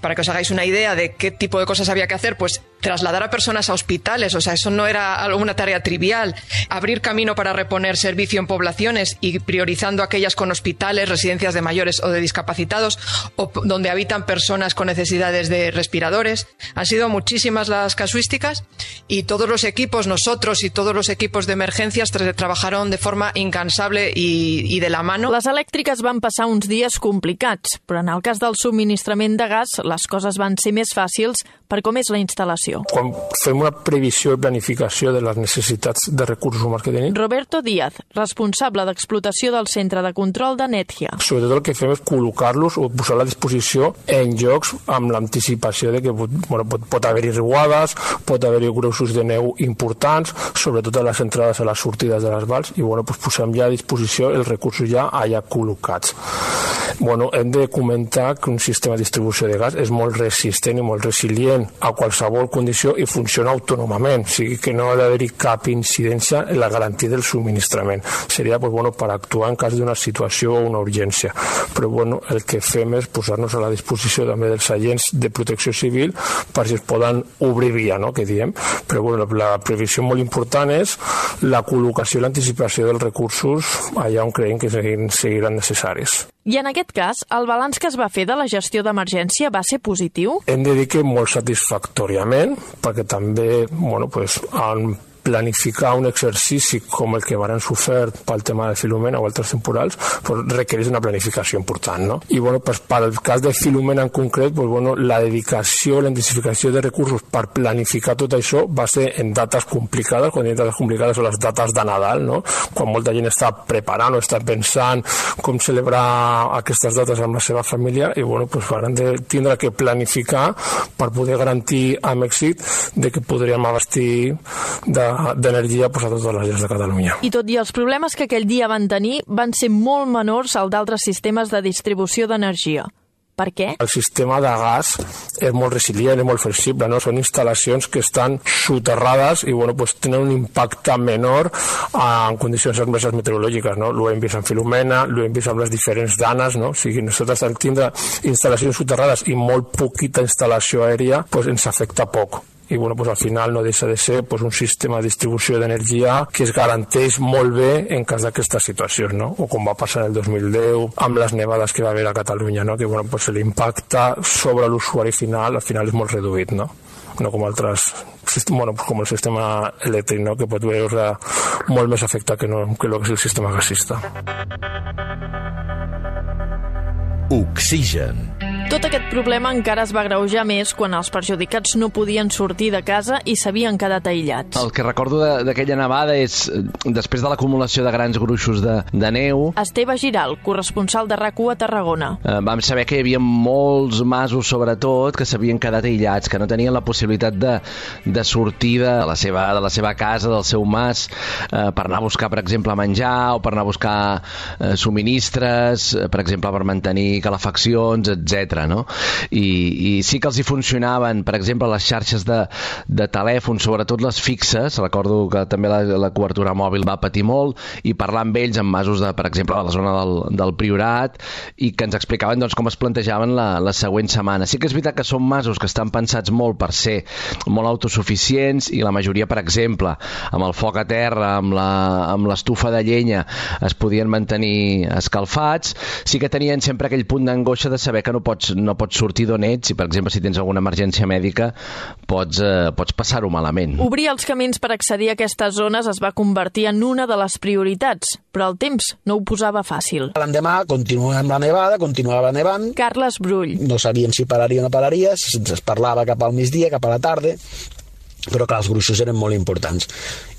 para 0.00 0.14
que 0.14 0.22
os 0.22 0.28
hagáis 0.28 0.50
una 0.50 0.64
idea 0.64 0.94
de 0.94 1.14
qué 1.14 1.30
tipo 1.30 1.58
de 1.58 1.66
cosas 1.66 1.88
había 1.88 2.06
que 2.06 2.14
hacer, 2.14 2.36
pues 2.36 2.62
trasladar 2.80 3.22
a 3.22 3.30
personas 3.30 3.68
a 3.68 3.74
hospitales, 3.74 4.34
o 4.34 4.40
sea, 4.40 4.54
eso 4.54 4.70
no 4.70 4.86
era 4.86 5.34
una 5.34 5.54
tarea 5.54 5.82
trivial, 5.82 6.34
abrir 6.68 7.00
camino 7.00 7.34
para 7.34 7.52
reponer 7.52 7.96
servicio 7.96 8.40
en 8.40 8.46
poblaciones 8.46 9.18
y 9.20 9.38
priorizando 9.38 10.02
aquellas 10.02 10.34
con 10.34 10.50
hospitales, 10.50 11.08
residencias 11.08 11.54
de 11.54 11.62
mayores 11.62 12.02
o 12.02 12.08
de 12.08 12.20
discapacitados, 12.20 12.98
o 13.36 13.50
donde 13.64 13.90
habitan 13.90 14.26
personas 14.26 14.74
con 14.74 14.86
necesidades 14.86 15.48
de 15.48 15.70
respiradores. 15.70 16.46
Han 16.74 16.86
sido 16.86 17.08
muchísimas 17.08 17.68
las 17.68 17.94
casuísticas 17.94 18.64
y 19.08 19.24
todos 19.24 19.48
los 19.48 19.64
equipos, 19.64 20.06
nosotros 20.06 20.64
y 20.64 20.70
todos 20.70 20.94
los 20.94 21.08
equipos 21.08 21.46
de 21.46 21.52
emergencias 21.52 22.10
trabajaron 22.10 22.90
de 22.90 22.98
forma 22.98 23.32
incansable 23.34 24.12
y, 24.14 24.80
de 24.80 24.90
la 24.90 25.02
mano. 25.02 25.30
Les 25.30 25.46
elèctriques 25.46 26.00
van 26.00 26.22
passar 26.24 26.46
uns 26.48 26.66
dies 26.68 26.96
complicats, 26.98 27.76
però 27.86 28.00
en 28.00 28.08
el 28.08 28.22
cas 28.24 28.40
del 28.40 28.56
subministrament 28.56 29.36
de 29.36 29.48
gas 29.50 29.76
les 29.90 30.06
coses 30.10 30.38
van 30.40 30.56
ser 30.60 30.72
més 30.76 30.94
fàcils 30.96 31.42
per 31.70 31.80
com 31.86 31.96
és 32.00 32.10
la 32.10 32.18
instal·lació. 32.18 32.82
Quan 32.90 33.12
fem 33.38 33.60
una 33.62 33.70
previsió 33.70 34.34
i 34.34 34.40
planificació 34.42 35.14
de 35.14 35.22
les 35.22 35.38
necessitats 35.38 36.08
de 36.10 36.26
recursos 36.26 36.64
humans 36.66 36.82
que 36.82 36.94
tenim... 36.94 37.14
Roberto 37.14 37.62
Díaz, 37.62 38.00
responsable 38.16 38.84
d'explotació 38.88 39.52
del 39.54 39.70
Centre 39.70 40.02
de 40.02 40.12
Control 40.16 40.58
de 40.58 40.66
Netgia. 40.72 41.14
Sobretot 41.22 41.56
el 41.56 41.62
que 41.66 41.76
fem 41.78 41.94
és 41.94 42.02
col·locar-los 42.10 42.80
o 42.82 42.88
posar 42.90 43.16
a 43.16 43.20
la 43.22 43.28
disposició 43.28 43.92
en 44.10 44.34
llocs 44.40 44.74
amb 44.90 45.14
l'anticipació 45.14 45.94
de 45.94 46.02
que 46.02 46.14
bueno, 46.14 46.64
pot, 46.66 46.88
pot 46.90 47.06
haver-hi 47.06 47.32
riuades, 47.36 47.94
pot 48.26 48.44
haver-hi 48.44 48.72
grossos 48.74 49.14
de 49.14 49.24
neu 49.26 49.54
importants, 49.62 50.34
sobretot 50.58 50.98
a 50.98 51.06
les 51.06 51.22
entrades 51.22 51.62
a 51.62 51.68
les 51.70 51.86
sortides 51.86 52.26
de 52.26 52.34
les 52.34 52.48
vals, 52.50 52.74
i 52.76 52.82
bueno, 52.82 53.06
pues 53.06 53.22
posem 53.22 53.54
ja 53.54 53.68
a 53.68 53.72
disposició 53.72 54.34
els 54.34 54.48
recursos 54.48 54.90
ja 54.90 55.08
allà 55.14 55.44
col·locats. 55.46 56.16
Bueno, 57.00 57.30
hem 57.32 57.50
de 57.50 57.68
comentar 57.68 58.38
que 58.38 58.50
un 58.50 58.58
sistema 58.58 58.96
de 58.96 59.04
distribució 59.06 59.46
de 59.48 59.56
gas 59.56 59.76
és 59.78 59.88
molt 59.94 60.18
resistent 60.18 60.80
i 60.80 60.84
molt 60.84 61.06
resilient 61.06 61.59
a 61.80 61.92
qualsevol 61.96 62.48
condició 62.52 62.94
i 62.98 63.06
funciona 63.06 63.52
autònomament, 63.54 64.26
o 64.26 64.32
sigui 64.34 64.58
que 64.62 64.74
no 64.76 64.90
ha 64.90 64.96
d'haver-hi 64.98 65.30
cap 65.40 65.68
incidència 65.72 66.44
en 66.48 66.60
la 66.60 66.68
garantia 66.72 67.10
del 67.10 67.22
subministrament. 67.26 68.04
Seria 68.28 68.58
pues, 68.58 68.72
bueno, 68.72 68.92
per 68.92 69.10
actuar 69.10 69.50
en 69.50 69.58
cas 69.60 69.76
d'una 69.76 69.94
situació 69.94 70.54
o 70.56 70.64
una 70.68 70.80
urgència. 70.82 71.32
Però 71.74 71.88
bueno, 71.88 72.20
el 72.30 72.44
que 72.44 72.60
fem 72.64 72.96
és 72.98 73.08
posar-nos 73.12 73.54
a 73.54 73.62
la 73.62 73.70
disposició 73.72 74.26
també 74.28 74.50
dels 74.52 74.70
agents 74.70 75.10
de 75.12 75.30
protecció 75.30 75.72
civil 75.72 76.14
per 76.54 76.66
si 76.68 76.76
es 76.78 76.84
poden 76.86 77.22
obrir 77.46 77.72
via, 77.76 77.98
no? 77.98 78.12
que 78.12 78.26
diem. 78.26 78.54
Però 78.86 79.02
bueno, 79.02 79.28
la 79.36 79.52
previsió 79.62 80.04
molt 80.06 80.20
important 80.22 80.72
és 80.74 80.96
la 81.42 81.62
col·locació 81.66 82.20
i 82.20 82.26
l'anticipació 82.26 82.88
dels 82.88 83.02
recursos 83.02 83.76
allà 83.96 84.24
on 84.24 84.34
creiem 84.34 84.60
que 84.60 84.70
seguiran 84.70 85.56
necessaris. 85.56 86.24
I 86.48 86.56
en 86.56 86.70
aquest 86.70 86.94
cas, 86.96 87.18
el 87.36 87.44
balanç 87.44 87.76
que 87.76 87.90
es 87.90 87.98
va 88.00 88.06
fer 88.08 88.22
de 88.24 88.32
la 88.38 88.46
gestió 88.48 88.80
d'emergència 88.80 89.50
va 89.52 89.60
ser 89.60 89.76
positiu? 89.84 90.38
Hem 90.48 90.62
de 90.64 90.72
dir 90.78 90.86
que 90.88 91.02
molt 91.04 91.28
satisfactòriament, 91.34 92.54
perquè 92.80 93.04
també 93.04 93.66
bueno, 93.68 94.08
pues, 94.08 94.38
han 94.56 94.94
planificar 95.22 95.94
un 95.98 96.06
exercici 96.10 96.80
com 96.88 97.16
el 97.16 97.24
que 97.24 97.38
varen 97.38 97.60
sofert 97.60 98.22
pel 98.26 98.44
tema 98.46 98.68
de 98.70 98.76
Filomena 98.76 99.20
o 99.20 99.26
altres 99.28 99.52
temporals 99.54 99.98
pues, 100.26 100.42
requereix 100.50 100.90
una 100.90 101.00
planificació 101.00 101.60
important. 101.60 102.06
No? 102.06 102.20
I 102.28 102.38
bueno, 102.38 102.60
pues, 102.60 102.80
pel 102.80 103.10
cas 103.22 103.42
de 103.42 103.52
Filomena 103.54 104.02
en 104.02 104.08
concret, 104.08 104.54
pues, 104.54 104.68
bueno, 104.68 104.94
la 104.96 105.20
dedicació, 105.20 106.00
la 106.00 106.10
intensificació 106.10 106.72
de 106.72 106.84
recursos 106.88 107.22
per 107.22 107.46
planificar 107.54 108.16
tot 108.16 108.34
això 108.38 108.64
va 108.66 108.86
ser 108.90 109.10
en 109.20 109.32
dates 109.36 109.66
complicades, 109.70 110.32
quan 110.34 110.46
hi 110.46 110.54
dates 110.56 110.76
complicades 110.78 111.18
són 111.18 111.28
les 111.28 111.38
dates 111.40 111.74
de 111.76 111.84
Nadal, 111.84 112.24
no? 112.26 112.42
quan 112.74 112.90
molta 112.92 113.14
gent 113.16 113.28
està 113.30 113.50
preparant 113.66 114.16
o 114.16 114.22
està 114.22 114.40
pensant 114.44 115.02
com 115.42 115.58
celebrar 115.60 116.02
aquestes 116.60 116.96
dates 116.96 117.20
amb 117.20 117.38
la 117.38 117.44
seva 117.44 117.64
família 117.66 118.12
i 118.16 118.22
bueno, 118.26 118.46
pues, 118.46 118.68
varen 118.70 118.94
de 118.94 119.12
tindre 119.28 119.56
que 119.60 119.70
planificar 119.70 120.50
per 120.96 121.10
poder 121.14 121.38
garantir 121.40 121.98
amb 122.02 122.26
èxit 122.26 122.62
de 122.94 123.10
que 123.10 123.20
podríem 123.20 123.64
abastir 123.66 124.36
de 124.86 125.09
d'energia 125.36 125.90
pues, 125.90 126.06
a 126.06 126.12
totes 126.12 126.30
les 126.38 126.48
llars 126.48 126.64
de 126.64 126.70
Catalunya. 126.70 127.18
I 127.26 127.32
tot 127.34 127.50
i 127.50 127.58
els 127.60 127.74
problemes 127.76 128.16
que 128.16 128.28
aquell 128.28 128.48
dia 128.48 128.70
van 128.70 128.88
tenir, 128.88 129.20
van 129.26 129.54
ser 129.56 129.70
molt 129.74 130.08
menors 130.10 130.56
al 130.56 130.72
d'altres 130.72 131.06
sistemes 131.06 131.52
de 131.52 131.62
distribució 131.64 132.28
d'energia. 132.30 132.88
Per 133.40 133.48
què? 133.56 133.68
El 133.80 133.88
sistema 133.88 134.36
de 134.44 134.50
gas 134.60 134.90
és 135.40 135.54
molt 135.56 135.72
resilient 135.72 136.20
i 136.20 136.26
molt 136.28 136.42
flexible, 136.42 136.88
no? 136.92 136.98
Són 137.00 137.16
instal·lacions 137.16 137.88
que 137.88 138.02
estan 138.04 138.36
soterrades 138.44 139.46
i 139.48 139.54
bueno, 139.56 139.72
pues, 139.78 139.94
tenen 139.96 140.26
un 140.26 140.34
impacte 140.34 140.98
menor 141.00 141.48
en 141.94 142.36
condicions 142.42 142.82
adverses 142.84 143.16
meteorològiques, 143.16 143.80
no? 143.80 143.94
L'ho 143.96 144.10
hem 144.10 144.20
vist 144.20 144.36
en 144.36 144.44
Filomena, 144.44 145.06
l'ho 145.08 145.24
hem 145.24 145.32
vist 145.32 145.48
amb 145.48 145.64
les 145.64 145.72
diferents 145.72 146.20
danes, 146.20 146.60
no? 146.60 146.74
O 146.74 146.76
sigui, 146.76 147.00
nosaltres 147.06 147.46
al 147.48 147.56
tindre 147.56 147.88
instal·lacions 148.28 148.76
soterrades 148.76 149.24
i 149.32 149.38
molt 149.38 149.72
poquita 149.86 150.26
instal·lació 150.26 150.84
aèria, 150.84 151.24
pues, 151.30 151.48
ens 151.48 151.68
afecta 151.70 152.10
poc 152.12 152.42
i 152.70 152.76
bueno, 152.76 152.94
pues 152.94 153.08
al 153.08 153.16
final 153.16 153.52
no 153.52 153.62
deixa 153.62 153.86
de 153.86 153.96
ser 153.96 154.24
pues, 154.24 154.42
un 154.42 154.52
sistema 154.52 154.98
de 154.98 155.10
distribució 155.10 155.58
d'energia 155.58 156.28
que 156.32 156.44
es 156.46 156.52
garanteix 156.54 157.18
molt 157.18 157.56
bé 157.56 157.70
en 157.96 158.04
cas 158.06 158.22
d'aquestes 158.22 158.68
situacions, 158.70 159.14
no? 159.18 159.32
o 159.38 159.48
com 159.50 159.66
va 159.66 159.74
passar 159.74 160.06
el 160.06 160.14
2010 160.14 160.94
amb 161.02 161.18
les 161.18 161.34
nevades 161.34 161.74
que 161.74 161.82
va 161.82 161.90
haver 161.90 162.06
a 162.06 162.14
Catalunya, 162.14 162.64
no? 162.64 162.76
que 162.76 162.86
bueno, 162.86 163.04
pues 163.10 163.28
l'impacte 163.34 164.22
sobre 164.22 164.68
l'usuari 164.68 165.10
final 165.12 165.58
al 165.58 165.66
final 165.66 165.90
és 165.90 165.98
molt 165.98 166.14
reduït, 166.14 166.54
no? 166.54 166.70
no 167.18 167.30
com 167.30 167.44
altres 167.44 167.90
bueno, 168.50 168.72
pues 168.72 168.86
com 168.86 169.00
el 169.00 169.06
sistema 169.06 169.72
elèctric, 169.82 170.22
no? 170.22 170.36
que 170.38 170.46
pot 170.46 170.62
veure 170.62 171.10
molt 171.74 171.90
més 171.90 172.06
afectat 172.06 172.38
que, 172.38 172.48
no, 172.48 172.62
que 172.78 172.86
el 172.86 172.94
que 173.00 173.10
és 173.10 173.16
el 173.16 173.22
sistema 173.26 173.50
gasista. 173.50 173.98
Oxigen. 177.30 178.49
Tot 178.70 178.84
aquest 178.86 179.08
problema 179.10 179.50
encara 179.50 179.82
es 179.82 179.90
va 179.90 180.04
greujar 180.06 180.44
més 180.46 180.70
quan 180.78 180.92
els 180.94 181.08
perjudicats 181.10 181.72
no 181.74 181.88
podien 181.90 182.28
sortir 182.30 182.68
de 182.70 182.78
casa 182.86 183.16
i 183.26 183.32
s'havien 183.34 183.74
quedat 183.74 184.06
aïllats. 184.06 184.60
El 184.60 184.68
que 184.70 184.84
recordo 184.86 185.18
d'aquella 185.42 185.74
nevada 185.80 186.14
és, 186.14 186.44
després 186.86 187.24
de 187.24 187.32
l'acumulació 187.32 187.82
de 187.82 187.90
grans 187.90 188.20
gruixos 188.22 188.62
de, 188.62 188.76
de 188.92 189.10
neu... 189.10 189.48
Esteve 189.58 189.96
Giral, 189.98 190.36
corresponsal 190.44 191.10
de 191.10 191.18
rac 191.18 191.42
a 191.50 191.56
Tarragona. 191.58 192.12
Eh, 192.22 192.36
vam 192.46 192.62
saber 192.62 192.84
que 192.86 193.00
hi 193.00 193.02
havia 193.02 193.18
molts 193.18 194.04
masos, 194.06 194.46
sobretot, 194.46 195.18
que 195.18 195.26
s'havien 195.26 195.58
quedat 195.58 195.90
aïllats, 195.90 196.30
que 196.30 196.38
no 196.38 196.46
tenien 196.46 196.70
la 196.70 196.84
possibilitat 196.86 197.34
de, 197.42 197.56
de 198.06 198.24
sortir 198.24 198.76
de 198.84 198.94
la, 199.10 199.18
seva, 199.18 199.48
de 199.56 199.66
la 199.66 199.72
seva 199.74 199.96
casa, 199.98 200.30
del 200.30 200.46
seu 200.46 200.62
mas, 200.62 201.08
eh, 201.50 201.72
per 201.74 201.88
anar 201.88 201.98
a 201.98 202.06
buscar, 202.06 202.30
per 202.30 202.44
exemple, 202.44 202.78
menjar 202.78 203.34
o 203.34 203.42
per 203.42 203.56
anar 203.56 203.66
a 203.66 203.70
buscar 203.72 203.98
eh, 204.20 204.76
subministres, 204.78 205.90
eh, 205.96 206.06
per 206.06 206.22
exemple, 206.22 206.54
per 206.54 206.62
mantenir 206.70 207.08
calefaccions, 207.26 208.14
etc 208.14 208.59
no? 208.68 208.84
I, 209.30 209.46
I 209.90 209.92
sí 210.06 210.20
que 210.20 210.30
els 210.30 210.40
hi 210.40 210.44
funcionaven, 210.46 211.22
per 211.24 211.36
exemple, 211.38 211.68
les 211.70 211.86
xarxes 211.86 212.24
de, 212.28 212.42
de 212.88 213.06
telèfon, 213.12 213.60
sobretot 213.62 214.02
les 214.04 214.20
fixes, 214.20 214.78
recordo 214.82 215.22
que 215.32 215.44
també 215.50 215.70
la, 215.72 215.82
la 216.00 216.12
cobertura 216.16 216.54
mòbil 216.56 216.86
va 216.88 216.98
patir 217.00 217.24
molt, 217.26 217.58
i 217.84 217.94
parlar 217.94 218.26
amb 218.26 218.36
ells 218.40 218.60
en 218.60 218.68
masos, 218.68 219.00
de, 219.04 219.12
per 219.16 219.26
exemple, 219.30 219.56
a 219.56 219.64
la 219.66 219.74
zona 219.74 219.94
del, 220.00 220.14
del 220.40 220.54
Priorat, 220.58 221.20
i 221.56 221.72
que 221.72 221.88
ens 221.88 221.96
explicaven 221.98 222.42
doncs, 222.42 222.56
com 222.58 222.68
es 222.70 222.78
plantejaven 222.80 223.34
la, 223.36 223.48
la 223.62 223.74
següent 223.76 224.10
setmana. 224.10 224.48
Sí 224.50 224.60
que 224.60 224.68
és 224.70 224.76
veritat 224.76 224.98
que 224.98 225.06
són 225.06 225.24
masos 225.26 225.60
que 225.60 225.68
estan 225.70 225.92
pensats 225.94 226.32
molt 226.34 226.58
per 226.60 226.72
ser 226.76 227.00
molt 227.46 227.70
autosuficients, 227.70 228.70
i 228.74 228.82
la 228.84 228.94
majoria, 228.94 229.28
per 229.30 229.40
exemple, 229.42 229.94
amb 230.30 230.46
el 230.46 230.56
foc 230.56 230.80
a 230.80 230.86
terra, 230.88 231.36
amb 231.40 232.28
l'estufa 232.30 232.72
de 232.74 232.82
llenya, 232.86 233.24
es 233.64 233.76
podien 233.78 234.10
mantenir 234.10 234.88
escalfats, 234.96 235.74
sí 236.04 236.20
que 236.20 236.30
tenien 236.32 236.62
sempre 236.64 236.88
aquell 236.88 237.06
punt 237.08 237.28
d'angoixa 237.28 237.70
de 237.72 237.78
saber 237.78 238.02
que 238.02 238.14
no 238.14 238.22
pots 238.24 238.49
no 238.56 238.76
pots 238.78 238.98
sortir 239.00 239.26
d'on 239.30 239.44
ets 239.46 239.72
i, 239.72 239.76
per 239.78 239.86
exemple, 239.88 240.12
si 240.12 240.22
tens 240.22 240.38
alguna 240.40 240.62
emergència 240.62 241.08
mèdica, 241.10 241.50
pots, 242.10 242.40
eh, 242.44 242.70
pots 242.76 242.96
passar-ho 242.96 243.30
malament. 243.32 243.78
Obrir 243.84 244.08
els 244.12 244.26
camins 244.28 244.60
per 244.62 244.72
accedir 244.74 245.10
a 245.10 245.16
aquestes 245.18 245.56
zones 245.58 245.88
es 245.90 246.00
va 246.02 246.12
convertir 246.16 246.66
en 246.70 246.82
una 246.86 247.06
de 247.10 247.18
les 247.20 247.38
prioritats, 247.42 248.16
però 248.32 248.50
el 248.52 248.58
temps 248.60 248.94
no 249.06 249.18
ho 249.18 249.24
posava 249.26 249.64
fàcil. 249.66 250.10
L'endemà 250.20 250.60
continuava 250.70 251.20
amb 251.22 251.34
la 251.34 251.40
nevada, 251.42 251.80
continuava 251.82 252.32
nevant. 252.32 252.70
Carles 252.78 253.20
Brull. 253.22 253.56
No 253.66 253.78
sabíem 253.78 254.14
si 254.16 254.26
pararia 254.30 254.62
o 254.62 254.68
no 254.68 254.72
pararia, 254.72 255.14
es 255.14 255.64
parlava 255.66 256.06
cap 256.08 256.22
al 256.22 256.36
migdia, 256.36 256.70
cap 256.72 256.84
a 256.86 256.96
la 256.96 257.02
tarda, 257.02 257.36
però 258.28 258.46
clar, 258.46 258.60
els 258.60 258.70
gruixos 258.70 259.00
eren 259.00 259.16
molt 259.16 259.36
importants. 259.36 259.88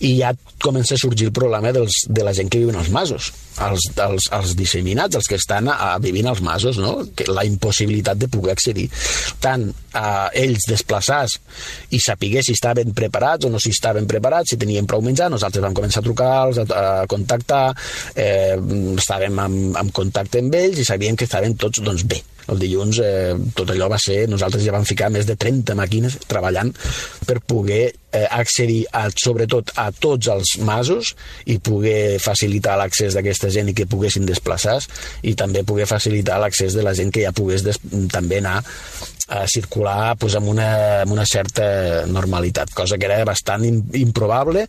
I 0.05 0.13
ja 0.19 0.33
comença 0.61 0.95
a 0.95 1.01
sorgir 1.01 1.29
el 1.29 1.35
problema 1.35 1.71
dels, 1.73 2.03
de 2.07 2.25
la 2.25 2.33
gent 2.37 2.51
que 2.51 2.61
viu 2.61 2.69
en 2.69 2.77
els 2.81 2.91
masos. 2.93 3.31
Els, 3.61 3.87
els, 3.99 4.27
els 4.31 4.53
disseminats, 4.57 5.17
els 5.17 5.27
que 5.27 5.37
estan 5.39 5.67
a, 5.71 5.77
a 5.91 5.99
vivint 6.01 6.29
als 6.29 6.41
masos 6.45 6.77
no? 6.81 6.93
que 7.17 7.27
la 7.27 7.43
impossibilitat 7.47 8.21
de 8.21 8.29
poder 8.31 8.53
accedir. 8.55 8.87
Tant 9.43 9.67
a 9.97 10.29
ells 10.37 10.67
desplaçats 10.69 11.39
i 11.91 11.99
saber 11.99 12.45
si 12.45 12.55
estaven 12.55 12.93
preparats 12.95 13.47
o 13.47 13.51
no 13.51 13.59
si 13.59 13.73
estaven 13.73 14.07
preparats, 14.07 14.53
si 14.53 14.59
tenien 14.61 14.87
prou 14.87 15.03
menjar 15.03 15.29
nosaltres 15.31 15.65
vam 15.65 15.75
començar 15.75 15.99
a 15.99 16.07
trucar-los, 16.07 16.61
a, 16.61 16.65
a 17.01 17.07
contactar 17.11 17.63
eh, 18.15 18.55
estàvem 19.01 19.41
en, 19.45 19.57
en 19.81 19.91
contacte 19.95 20.39
amb 20.39 20.55
ells 20.55 20.79
i 20.79 20.87
sabíem 20.87 21.17
que 21.19 21.27
estaven 21.27 21.57
tots 21.59 21.83
doncs, 21.83 22.07
bé 22.07 22.21
el 22.51 22.61
dilluns 22.61 22.99
eh, 23.03 23.33
tot 23.55 23.71
allò 23.71 23.89
va 23.91 23.99
ser, 24.01 24.25
nosaltres 24.31 24.65
ja 24.65 24.75
vam 24.75 24.87
ficar 24.87 25.11
més 25.13 25.27
de 25.29 25.37
30 25.39 25.75
màquines 25.79 26.17
treballant 26.27 26.73
per 27.27 27.39
poder 27.47 27.83
eh, 27.89 28.25
accedir 28.27 28.83
a, 28.91 29.07
sobretot 29.15 29.73
a 29.79 29.89
tots 29.95 30.31
els 30.33 30.57
masos 30.67 31.13
i 31.51 31.57
poder 31.63 32.19
facilitar 32.23 32.77
l'accés 32.79 33.15
d'aquesta 33.17 33.51
gent 33.53 33.71
i 33.71 33.77
que 33.77 33.89
poguessin 33.89 34.27
desplaçar 34.27 34.79
i 35.27 35.35
també 35.39 35.63
poder 35.67 35.87
facilitar 35.89 36.39
l'accés 36.41 36.75
de 36.77 36.85
la 36.85 36.95
gent 36.97 37.11
que 37.13 37.25
ja 37.25 37.33
pogués 37.35 37.65
també 38.11 38.41
anar 38.41 38.59
a 39.31 39.47
circular 39.47 40.15
pues, 40.19 40.35
amb, 40.35 40.49
una, 40.51 41.01
amb 41.01 41.13
una 41.15 41.25
certa 41.25 42.05
normalitat, 42.07 42.73
cosa 42.75 42.97
que 42.99 43.07
era 43.07 43.23
bastant 43.25 43.63
improbable. 43.95 44.65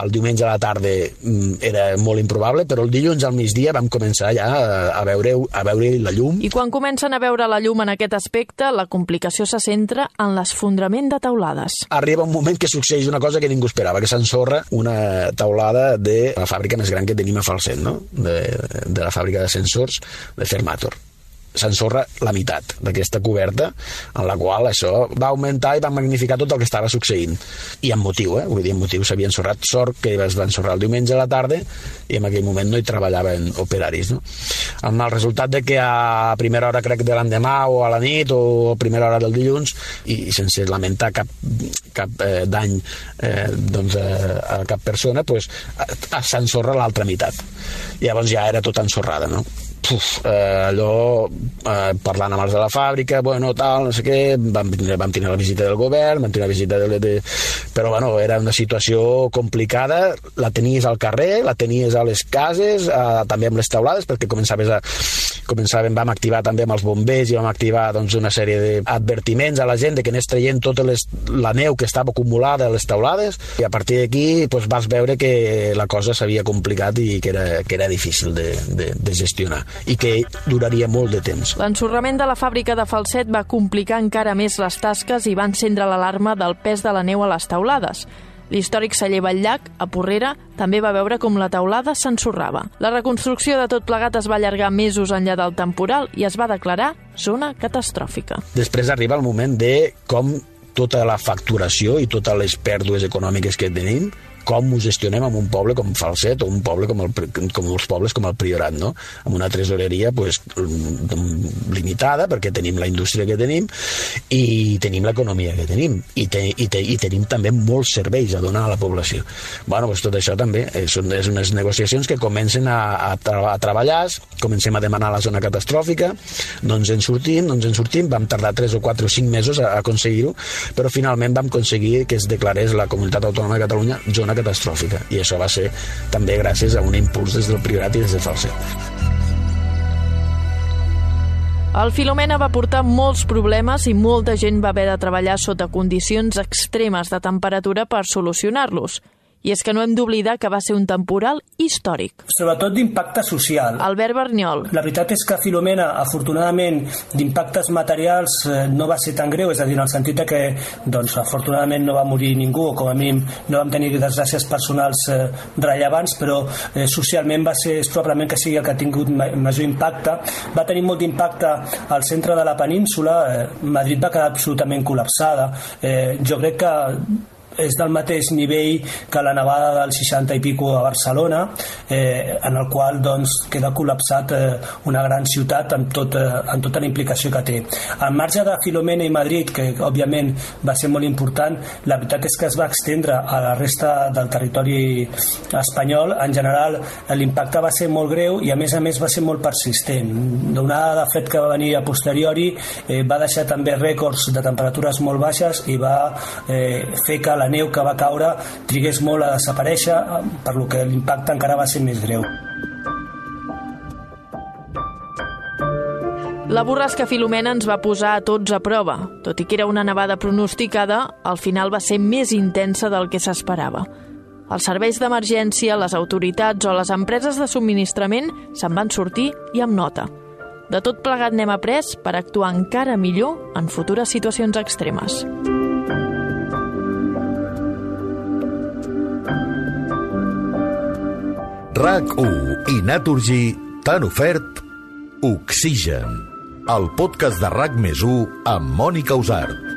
El 0.00 0.12
diumenge 0.14 0.46
a 0.46 0.54
la 0.54 0.62
tarda 0.62 0.88
mm, 0.88 1.58
era 1.60 1.90
molt 2.00 2.22
improbable, 2.22 2.64
però 2.68 2.86
el 2.86 2.92
dilluns 2.94 3.26
al 3.28 3.36
migdia 3.36 3.74
vam 3.76 3.90
començar 3.92 4.32
ja 4.36 4.48
a 4.94 5.04
veure, 5.08 5.34
a 5.52 5.64
veure 5.68 5.92
la 6.00 6.14
llum. 6.16 6.40
I 6.40 6.50
quan 6.52 6.72
comencen 6.72 7.12
a 7.12 7.17
veure 7.22 7.48
la 7.50 7.60
llum 7.62 7.82
en 7.84 7.92
aquest 7.94 8.14
aspecte, 8.18 8.70
la 8.74 8.86
complicació 8.90 9.46
se 9.48 9.60
centra 9.62 10.08
en 10.18 10.34
l'esfondrament 10.36 11.10
de 11.14 11.20
taulades. 11.22 11.80
Arriba 11.94 12.26
un 12.26 12.32
moment 12.34 12.58
que 12.58 12.70
succeeix 12.70 13.08
una 13.08 13.20
cosa 13.20 13.40
que 13.40 13.50
ningú 13.50 13.70
esperava, 13.70 14.00
que 14.00 14.10
s'ensorra 14.10 14.62
una 14.76 15.32
taulada 15.36 15.90
de 15.98 16.34
la 16.36 16.46
fàbrica 16.48 16.78
més 16.80 16.92
gran 16.94 17.08
que 17.08 17.18
tenim 17.18 17.40
a 17.40 17.46
Falset, 17.46 17.80
no? 17.82 17.98
de, 18.12 18.40
de 18.86 19.04
la 19.04 19.12
fàbrica 19.14 19.44
de 19.44 19.52
sensors 19.52 20.00
de 20.36 20.48
Fermator 20.48 21.07
s'ensorra 21.54 22.04
la 22.24 22.32
meitat 22.34 22.76
d'aquesta 22.84 23.20
coberta, 23.24 23.70
en 24.14 24.26
la 24.28 24.36
qual 24.38 24.68
això 24.70 25.06
va 25.14 25.30
augmentar 25.32 25.76
i 25.76 25.82
va 25.84 25.90
magnificar 25.94 26.38
tot 26.40 26.52
el 26.52 26.62
que 26.62 26.68
estava 26.68 26.90
succeint. 26.92 27.36
I 27.82 27.92
amb 27.94 28.06
motiu, 28.08 28.38
eh? 28.40 28.46
Vull 28.48 28.62
dir, 28.64 28.74
amb 28.76 28.84
motiu 28.84 29.04
s'havia 29.04 29.28
ensorrat 29.30 29.64
sort, 29.66 29.98
que 30.02 30.14
es 30.24 30.38
va 30.38 30.46
ensorrar 30.48 30.76
el 30.76 30.84
diumenge 30.84 31.14
a 31.14 31.20
la 31.20 31.28
tarda, 31.30 31.60
i 32.08 32.18
en 32.18 32.28
aquell 32.28 32.46
moment 32.46 32.70
no 32.70 32.78
hi 32.80 32.86
treballaven 32.86 33.52
operaris, 33.64 34.12
no? 34.14 34.22
Amb 34.88 35.06
el 35.06 35.12
resultat 35.14 35.52
de 35.52 35.62
que 35.66 35.78
a 35.82 36.34
primera 36.40 36.70
hora, 36.70 36.82
crec, 36.84 37.04
de 37.06 37.16
l'endemà, 37.16 37.56
o 37.68 37.82
a 37.84 37.92
la 37.92 38.00
nit, 38.02 38.32
o 38.34 38.72
a 38.72 38.76
primera 38.80 39.08
hora 39.10 39.22
del 39.22 39.36
dilluns, 39.36 39.74
i, 40.06 40.18
sense 40.34 40.66
lamentar 40.68 41.12
cap, 41.16 41.30
cap 41.96 42.24
eh, 42.24 42.44
dany 42.46 42.76
eh, 42.78 43.48
doncs, 43.52 43.98
eh, 43.98 44.34
a 44.58 44.60
cap 44.68 44.82
persona, 44.84 45.24
pues, 45.24 45.50
s'ensorra 46.22 46.76
l'altra 46.76 47.06
meitat. 47.08 47.42
Llavors 48.02 48.30
ja 48.30 48.48
era 48.48 48.62
tot 48.64 48.78
ensorrada, 48.82 49.30
no? 49.30 49.44
Puf, 49.88 50.20
eh, 50.24 50.68
allò 50.68 51.26
eh, 51.28 51.94
parlant 52.04 52.34
amb 52.36 52.44
els 52.44 52.52
de 52.52 52.60
la 52.60 52.68
fàbrica, 52.72 53.22
bueno, 53.24 53.54
tal, 53.56 53.88
no 53.88 53.92
sé 53.94 54.04
què, 54.04 54.18
vam, 54.36 54.70
vam 55.00 55.14
tenir 55.14 55.30
la 55.30 55.38
visita 55.40 55.64
del 55.64 55.78
govern, 55.80 56.22
vam 56.22 56.34
tenir 56.34 56.44
la 56.44 56.52
visita 56.52 56.80
de, 56.82 56.98
de... 57.00 57.14
Però, 57.74 57.94
bueno, 57.94 58.12
era 58.20 58.38
una 58.42 58.52
situació 58.52 59.30
complicada, 59.32 60.12
la 60.36 60.52
tenies 60.52 60.84
al 60.88 61.00
carrer, 61.00 61.40
la 61.46 61.56
tenies 61.56 61.96
a 61.96 62.04
les 62.04 62.24
cases, 62.28 62.90
eh, 62.92 63.24
també 63.30 63.48
amb 63.48 63.62
les 63.62 63.72
taulades, 63.72 64.08
perquè 64.08 64.28
començaves 64.28 64.76
a... 64.76 64.82
Començàvem, 65.48 65.94
vam 65.96 66.10
activar 66.12 66.42
també 66.44 66.66
amb 66.66 66.74
els 66.74 66.82
bombers 66.84 67.30
i 67.32 67.36
vam 67.38 67.46
activar 67.48 67.86
doncs, 67.96 68.12
una 68.18 68.28
sèrie 68.28 68.82
d'advertiments 68.84 69.62
a 69.64 69.64
la 69.64 69.78
gent 69.80 69.94
de 69.96 70.02
que 70.04 70.12
anés 70.12 70.28
traient 70.28 70.60
tota 70.60 70.84
les, 70.84 71.06
la 71.32 71.54
neu 71.56 71.72
que 71.72 71.86
estava 71.88 72.12
acumulada 72.12 72.66
a 72.66 72.74
les 72.74 72.84
taulades 72.84 73.38
i 73.56 73.64
a 73.64 73.70
partir 73.72 74.02
d'aquí 74.02 74.44
doncs, 74.44 74.68
vas 74.68 74.90
veure 74.92 75.16
que 75.16 75.72
la 75.72 75.86
cosa 75.88 76.12
s'havia 76.12 76.44
complicat 76.44 77.00
i 77.00 77.16
que 77.24 77.32
era, 77.32 77.46
que 77.64 77.78
era 77.80 77.88
difícil 77.88 78.36
de, 78.36 78.50
de, 78.76 78.90
de 78.92 79.16
gestionar 79.16 79.62
i 79.86 79.96
que 79.96 80.22
duraria 80.46 80.88
molt 80.88 81.12
de 81.14 81.20
temps. 81.24 81.56
L'ensorrament 81.60 82.18
de 82.18 82.26
la 82.28 82.38
fàbrica 82.38 82.76
de 82.78 82.86
Falset 82.88 83.30
va 83.30 83.44
complicar 83.44 84.00
encara 84.02 84.34
més 84.38 84.58
les 84.58 84.80
tasques 84.80 85.26
i 85.26 85.36
va 85.38 85.46
encendre 85.48 85.86
l'alarma 85.86 86.34
del 86.38 86.56
pes 86.56 86.82
de 86.82 86.94
la 86.94 87.04
neu 87.06 87.22
a 87.22 87.30
les 87.34 87.46
taulades. 87.48 88.06
L'històric 88.48 88.94
celler 88.96 89.20
Batllac, 89.20 89.66
a 89.76 89.86
Porrera, 89.92 90.32
també 90.56 90.80
va 90.80 90.94
veure 90.96 91.18
com 91.20 91.36
la 91.36 91.50
taulada 91.52 91.92
s'ensorrava. 91.98 92.64
La 92.80 92.90
reconstrucció 92.94 93.58
de 93.60 93.66
tot 93.68 93.84
plegat 93.88 94.16
es 94.16 94.28
va 94.30 94.38
allargar 94.38 94.70
mesos 94.72 95.12
enllà 95.12 95.36
del 95.36 95.52
temporal 95.58 96.08
i 96.16 96.24
es 96.24 96.38
va 96.40 96.48
declarar 96.48 96.94
zona 97.16 97.52
catastròfica. 97.60 98.40
Després 98.56 98.88
arriba 98.88 99.18
el 99.18 99.26
moment 99.26 99.58
de 99.60 99.92
com 100.08 100.32
tota 100.78 101.02
la 101.04 101.18
facturació 101.18 101.98
i 102.00 102.06
totes 102.06 102.38
les 102.38 102.56
pèrdues 102.56 103.04
econòmiques 103.04 103.58
que 103.58 103.70
tenim 103.74 104.08
com 104.48 104.72
ho 104.72 104.80
gestionem 104.80 105.24
en 105.26 105.34
un 105.36 105.48
poble 105.52 105.74
com 105.76 105.92
Falset 105.98 106.42
o 106.44 106.48
un 106.48 106.62
poble 106.64 106.88
com, 106.88 107.02
el, 107.04 107.12
com 107.52 107.70
els 107.74 107.86
pobles 107.90 108.14
com 108.16 108.28
el 108.28 108.36
Priorat, 108.38 108.76
no? 108.80 108.94
amb 109.24 109.36
una 109.36 109.48
tresoreria 109.52 110.12
pues, 110.16 110.40
limitada 111.74 112.28
perquè 112.30 112.52
tenim 112.54 112.78
la 112.80 112.88
indústria 112.88 113.26
que 113.28 113.36
tenim 113.40 113.68
i 114.32 114.78
tenim 114.80 115.04
l'economia 115.04 115.52
que 115.58 115.66
tenim 115.68 115.98
i, 116.14 116.26
te, 116.32 116.46
i, 116.48 116.68
te, 116.70 116.80
i 116.80 116.96
tenim 117.00 117.26
també 117.28 117.52
molts 117.52 117.92
serveis 117.98 118.34
a 118.34 118.42
donar 118.44 118.64
a 118.64 118.72
la 118.72 118.78
població. 118.80 119.24
Bueno, 119.66 119.90
pues 119.90 120.02
tot 120.04 120.16
això 120.16 120.36
també 120.38 120.64
són 120.88 121.12
és 121.12 121.28
unes 121.28 121.52
negociacions 121.56 122.08
que 122.08 122.18
comencen 122.20 122.68
a, 122.70 122.78
a, 123.10 123.12
tra 123.20 123.42
a 123.52 123.56
treballar, 123.60 124.00
comencem 124.40 124.76
a 124.76 124.82
demanar 124.82 125.10
la 125.12 125.20
zona 125.24 125.42
catastròfica, 125.44 126.12
ens 126.64 126.92
en 126.94 127.04
sortim, 127.04 127.50
ens 127.52 127.66
en 127.68 127.76
sortim, 127.76 128.08
vam 128.10 128.28
tardar 128.30 128.54
3 128.56 128.78
o 128.78 128.82
4 128.84 129.08
o 129.08 129.12
5 129.12 129.32
mesos 129.32 129.60
a, 129.60 129.74
a 129.74 129.82
aconseguir-ho, 129.82 130.34
però 130.76 130.92
finalment 130.92 131.36
vam 131.36 131.52
aconseguir 131.52 132.06
que 132.08 132.16
es 132.16 132.28
declarés 132.30 132.74
la 132.76 132.88
Comunitat 132.90 133.28
Autònoma 133.28 133.58
de 133.58 133.64
Catalunya 133.66 134.00
zona 134.14 134.37
catastròfica 134.38 135.02
i 135.10 135.20
això 135.22 135.40
va 135.40 135.50
ser 135.52 135.68
també 136.14 136.38
gràcies 136.40 136.78
a 136.78 136.84
un 136.84 136.96
impuls 136.98 137.36
des 137.38 137.50
del 137.50 137.60
Priorat 137.64 137.98
i 137.98 138.06
des 138.06 138.16
de 138.16 138.22
Falset. 138.22 139.06
El 141.78 141.92
Filomena 141.92 142.38
va 142.40 142.48
portar 142.48 142.80
molts 142.82 143.26
problemes 143.28 143.84
i 143.86 143.92
molta 143.94 144.34
gent 144.40 144.62
va 144.64 144.72
haver 144.72 144.86
de 144.88 144.96
treballar 144.98 145.36
sota 145.38 145.68
condicions 145.70 146.40
extremes 146.40 147.12
de 147.12 147.20
temperatura 147.22 147.84
per 147.86 148.00
solucionar-los. 148.08 148.96
I 149.46 149.52
és 149.54 149.62
que 149.62 149.72
no 149.72 149.82
hem 149.84 149.94
d'oblidar 149.94 150.36
que 150.42 150.50
va 150.50 150.58
ser 150.64 150.74
un 150.74 150.86
temporal 150.88 151.38
històric. 151.62 152.24
Sobretot 152.34 152.74
d'impacte 152.74 153.22
social. 153.22 153.78
Albert 153.84 154.16
Berniol. 154.16 154.64
La 154.74 154.82
veritat 154.82 155.14
és 155.14 155.22
que 155.26 155.38
Filomena, 155.42 155.92
afortunadament, 156.02 156.80
d'impactes 157.14 157.70
materials 157.74 158.34
eh, 158.48 158.64
no 158.72 158.88
va 158.90 158.98
ser 158.98 159.14
tan 159.18 159.30
greu, 159.30 159.52
és 159.54 159.62
a 159.62 159.68
dir, 159.68 159.76
en 159.78 159.84
el 159.84 159.92
sentit 159.92 160.24
que, 160.28 160.42
doncs, 160.84 161.14
afortunadament 161.22 161.86
no 161.86 161.94
va 161.94 162.04
morir 162.08 162.32
ningú, 162.36 162.68
o 162.72 162.74
com 162.74 162.90
a 162.90 162.96
mínim 162.98 163.22
no 163.48 163.60
vam 163.60 163.70
tenir 163.70 163.92
desgràcies 163.94 164.48
personals 164.50 165.06
eh, 165.14 165.20
rellevants, 165.56 166.18
però 166.18 166.40
eh, 166.74 166.88
socialment 166.90 167.46
va 167.46 167.54
ser, 167.58 167.78
probablement 167.94 168.32
que 168.34 168.40
sigui 168.40 168.58
el 168.58 168.66
que 168.66 168.74
ha 168.74 168.82
tingut 168.82 169.08
major 169.14 169.64
impacte. 169.64 170.18
Va 170.56 170.66
tenir 170.66 170.82
molt 170.86 171.00
d'impacte 171.00 171.54
al 171.94 172.04
centre 172.04 172.34
de 172.34 172.44
la 172.44 172.56
península, 172.58 173.18
eh, 173.30 173.48
Madrid 173.62 174.02
va 174.02 174.10
quedar 174.10 174.30
absolutament 174.32 174.84
col·lapsada. 174.84 175.50
Eh, 175.80 176.18
jo 176.26 176.42
crec 176.42 176.58
que 176.58 176.76
és 177.58 177.74
del 177.78 177.90
mateix 177.94 178.30
nivell 178.36 178.78
que 179.10 179.22
la 179.22 179.34
nevada 179.34 179.72
del 179.80 179.92
60 179.92 180.36
i 180.38 180.40
pico 180.40 180.70
a 180.76 180.82
Barcelona, 180.82 181.42
eh, 181.88 182.38
en 182.42 182.56
el 182.56 182.68
qual 182.70 183.00
doncs, 183.02 183.34
queda 183.50 183.72
col·lapsat 183.74 184.34
eh, 184.36 184.58
una 184.90 185.02
gran 185.06 185.26
ciutat 185.26 185.74
amb, 185.74 185.90
tot, 185.92 186.14
eh, 186.14 186.26
amb 186.54 186.62
tota 186.64 186.80
la 186.80 186.88
implicació 186.88 187.32
que 187.34 187.42
té. 187.42 187.58
Al 188.06 188.14
marge 188.14 188.44
de 188.46 188.56
Filomena 188.64 189.04
i 189.04 189.12
Madrid, 189.12 189.50
que 189.54 189.70
òbviament 189.84 190.32
va 190.66 190.76
ser 190.78 190.90
molt 190.92 191.06
important, 191.06 191.58
la 191.86 191.98
veritat 191.98 192.28
és 192.28 192.38
que 192.38 192.48
es 192.48 192.58
va 192.58 192.68
extendre 192.70 193.18
a 193.18 193.40
la 193.42 193.54
resta 193.58 194.10
del 194.14 194.30
territori 194.30 195.08
espanyol. 195.58 196.14
En 196.22 196.34
general, 196.34 196.78
l'impacte 197.18 197.62
va 197.64 197.72
ser 197.74 197.88
molt 197.92 198.12
greu 198.12 198.40
i 198.44 198.52
a 198.52 198.56
més 198.56 198.74
a 198.74 198.82
més 198.84 199.00
va 199.02 199.10
ser 199.10 199.24
molt 199.26 199.42
persistent. 199.42 200.12
Donada 200.54 201.02
de 201.02 201.06
fet 201.12 201.28
que 201.30 201.42
va 201.42 201.52
venir 201.54 201.74
a 201.76 201.82
posteriori, 201.84 202.48
eh, 202.86 203.02
va 203.08 203.18
deixar 203.18 203.46
també 203.48 203.76
rècords 203.76 204.28
de 204.34 204.42
temperatures 204.44 205.00
molt 205.04 205.20
baixes 205.22 205.64
i 205.68 205.76
va 205.80 205.96
eh, 206.48 206.86
fer 207.06 207.18
que 207.24 207.36
la 207.38 207.47
neu 207.52 207.70
que 207.72 207.84
va 207.84 207.96
caure 207.98 208.34
trigués 208.70 209.02
molt 209.02 209.24
a 209.24 209.32
desaparèixer, 209.36 209.98
per 210.44 210.54
lo 210.56 210.68
que 210.68 210.84
l'impacte 210.84 211.34
encara 211.34 211.58
va 211.58 211.66
ser 211.66 211.82
més 211.84 212.00
greu. 212.04 212.24
La 216.48 216.62
borrasca 216.64 217.04
Filomena 217.04 217.52
ens 217.52 217.66
va 217.68 217.76
posar 217.84 218.14
a 218.16 218.20
tots 218.24 218.54
a 218.56 218.58
prova. 218.64 218.94
Tot 219.20 219.40
i 219.42 219.44
que 219.44 219.58
era 219.58 219.66
una 219.68 219.84
nevada 219.84 220.16
pronosticada, 220.16 221.02
al 221.22 221.36
final 221.36 221.68
va 221.68 221.80
ser 221.84 221.98
més 222.00 222.32
intensa 222.32 222.88
del 222.88 223.10
que 223.12 223.20
s'esperava. 223.20 223.82
Els 224.48 224.64
serveis 224.64 224.96
d'emergència, 224.96 225.76
les 225.76 225.92
autoritats 225.92 226.64
o 226.64 226.72
les 226.72 226.88
empreses 226.94 227.36
de 227.36 227.50
subministrament 227.52 228.32
se'n 228.56 228.72
van 228.80 228.88
sortir 228.88 229.28
i 229.52 229.60
amb 229.60 229.76
nota. 229.76 230.06
De 230.72 230.80
tot 230.80 231.04
plegat 231.04 231.36
n'hem 231.36 231.52
après 231.52 231.92
per 232.04 232.16
actuar 232.16 232.54
encara 232.56 232.96
millor 232.96 233.52
en 233.56 233.68
futures 233.68 234.08
situacions 234.08 234.56
extremes. 234.56 235.20
RAC1 241.78 242.72
i 242.72 242.80
Naturgy 242.82 243.42
t'han 243.86 244.02
ofert 244.08 244.58
Oxigen, 245.22 246.16
el 246.74 246.88
podcast 246.98 247.38
de 247.38 247.52
RAC 247.54 247.78
més 247.78 248.02
amb 248.50 248.74
Mònica 248.80 249.14
Usart. 249.20 249.67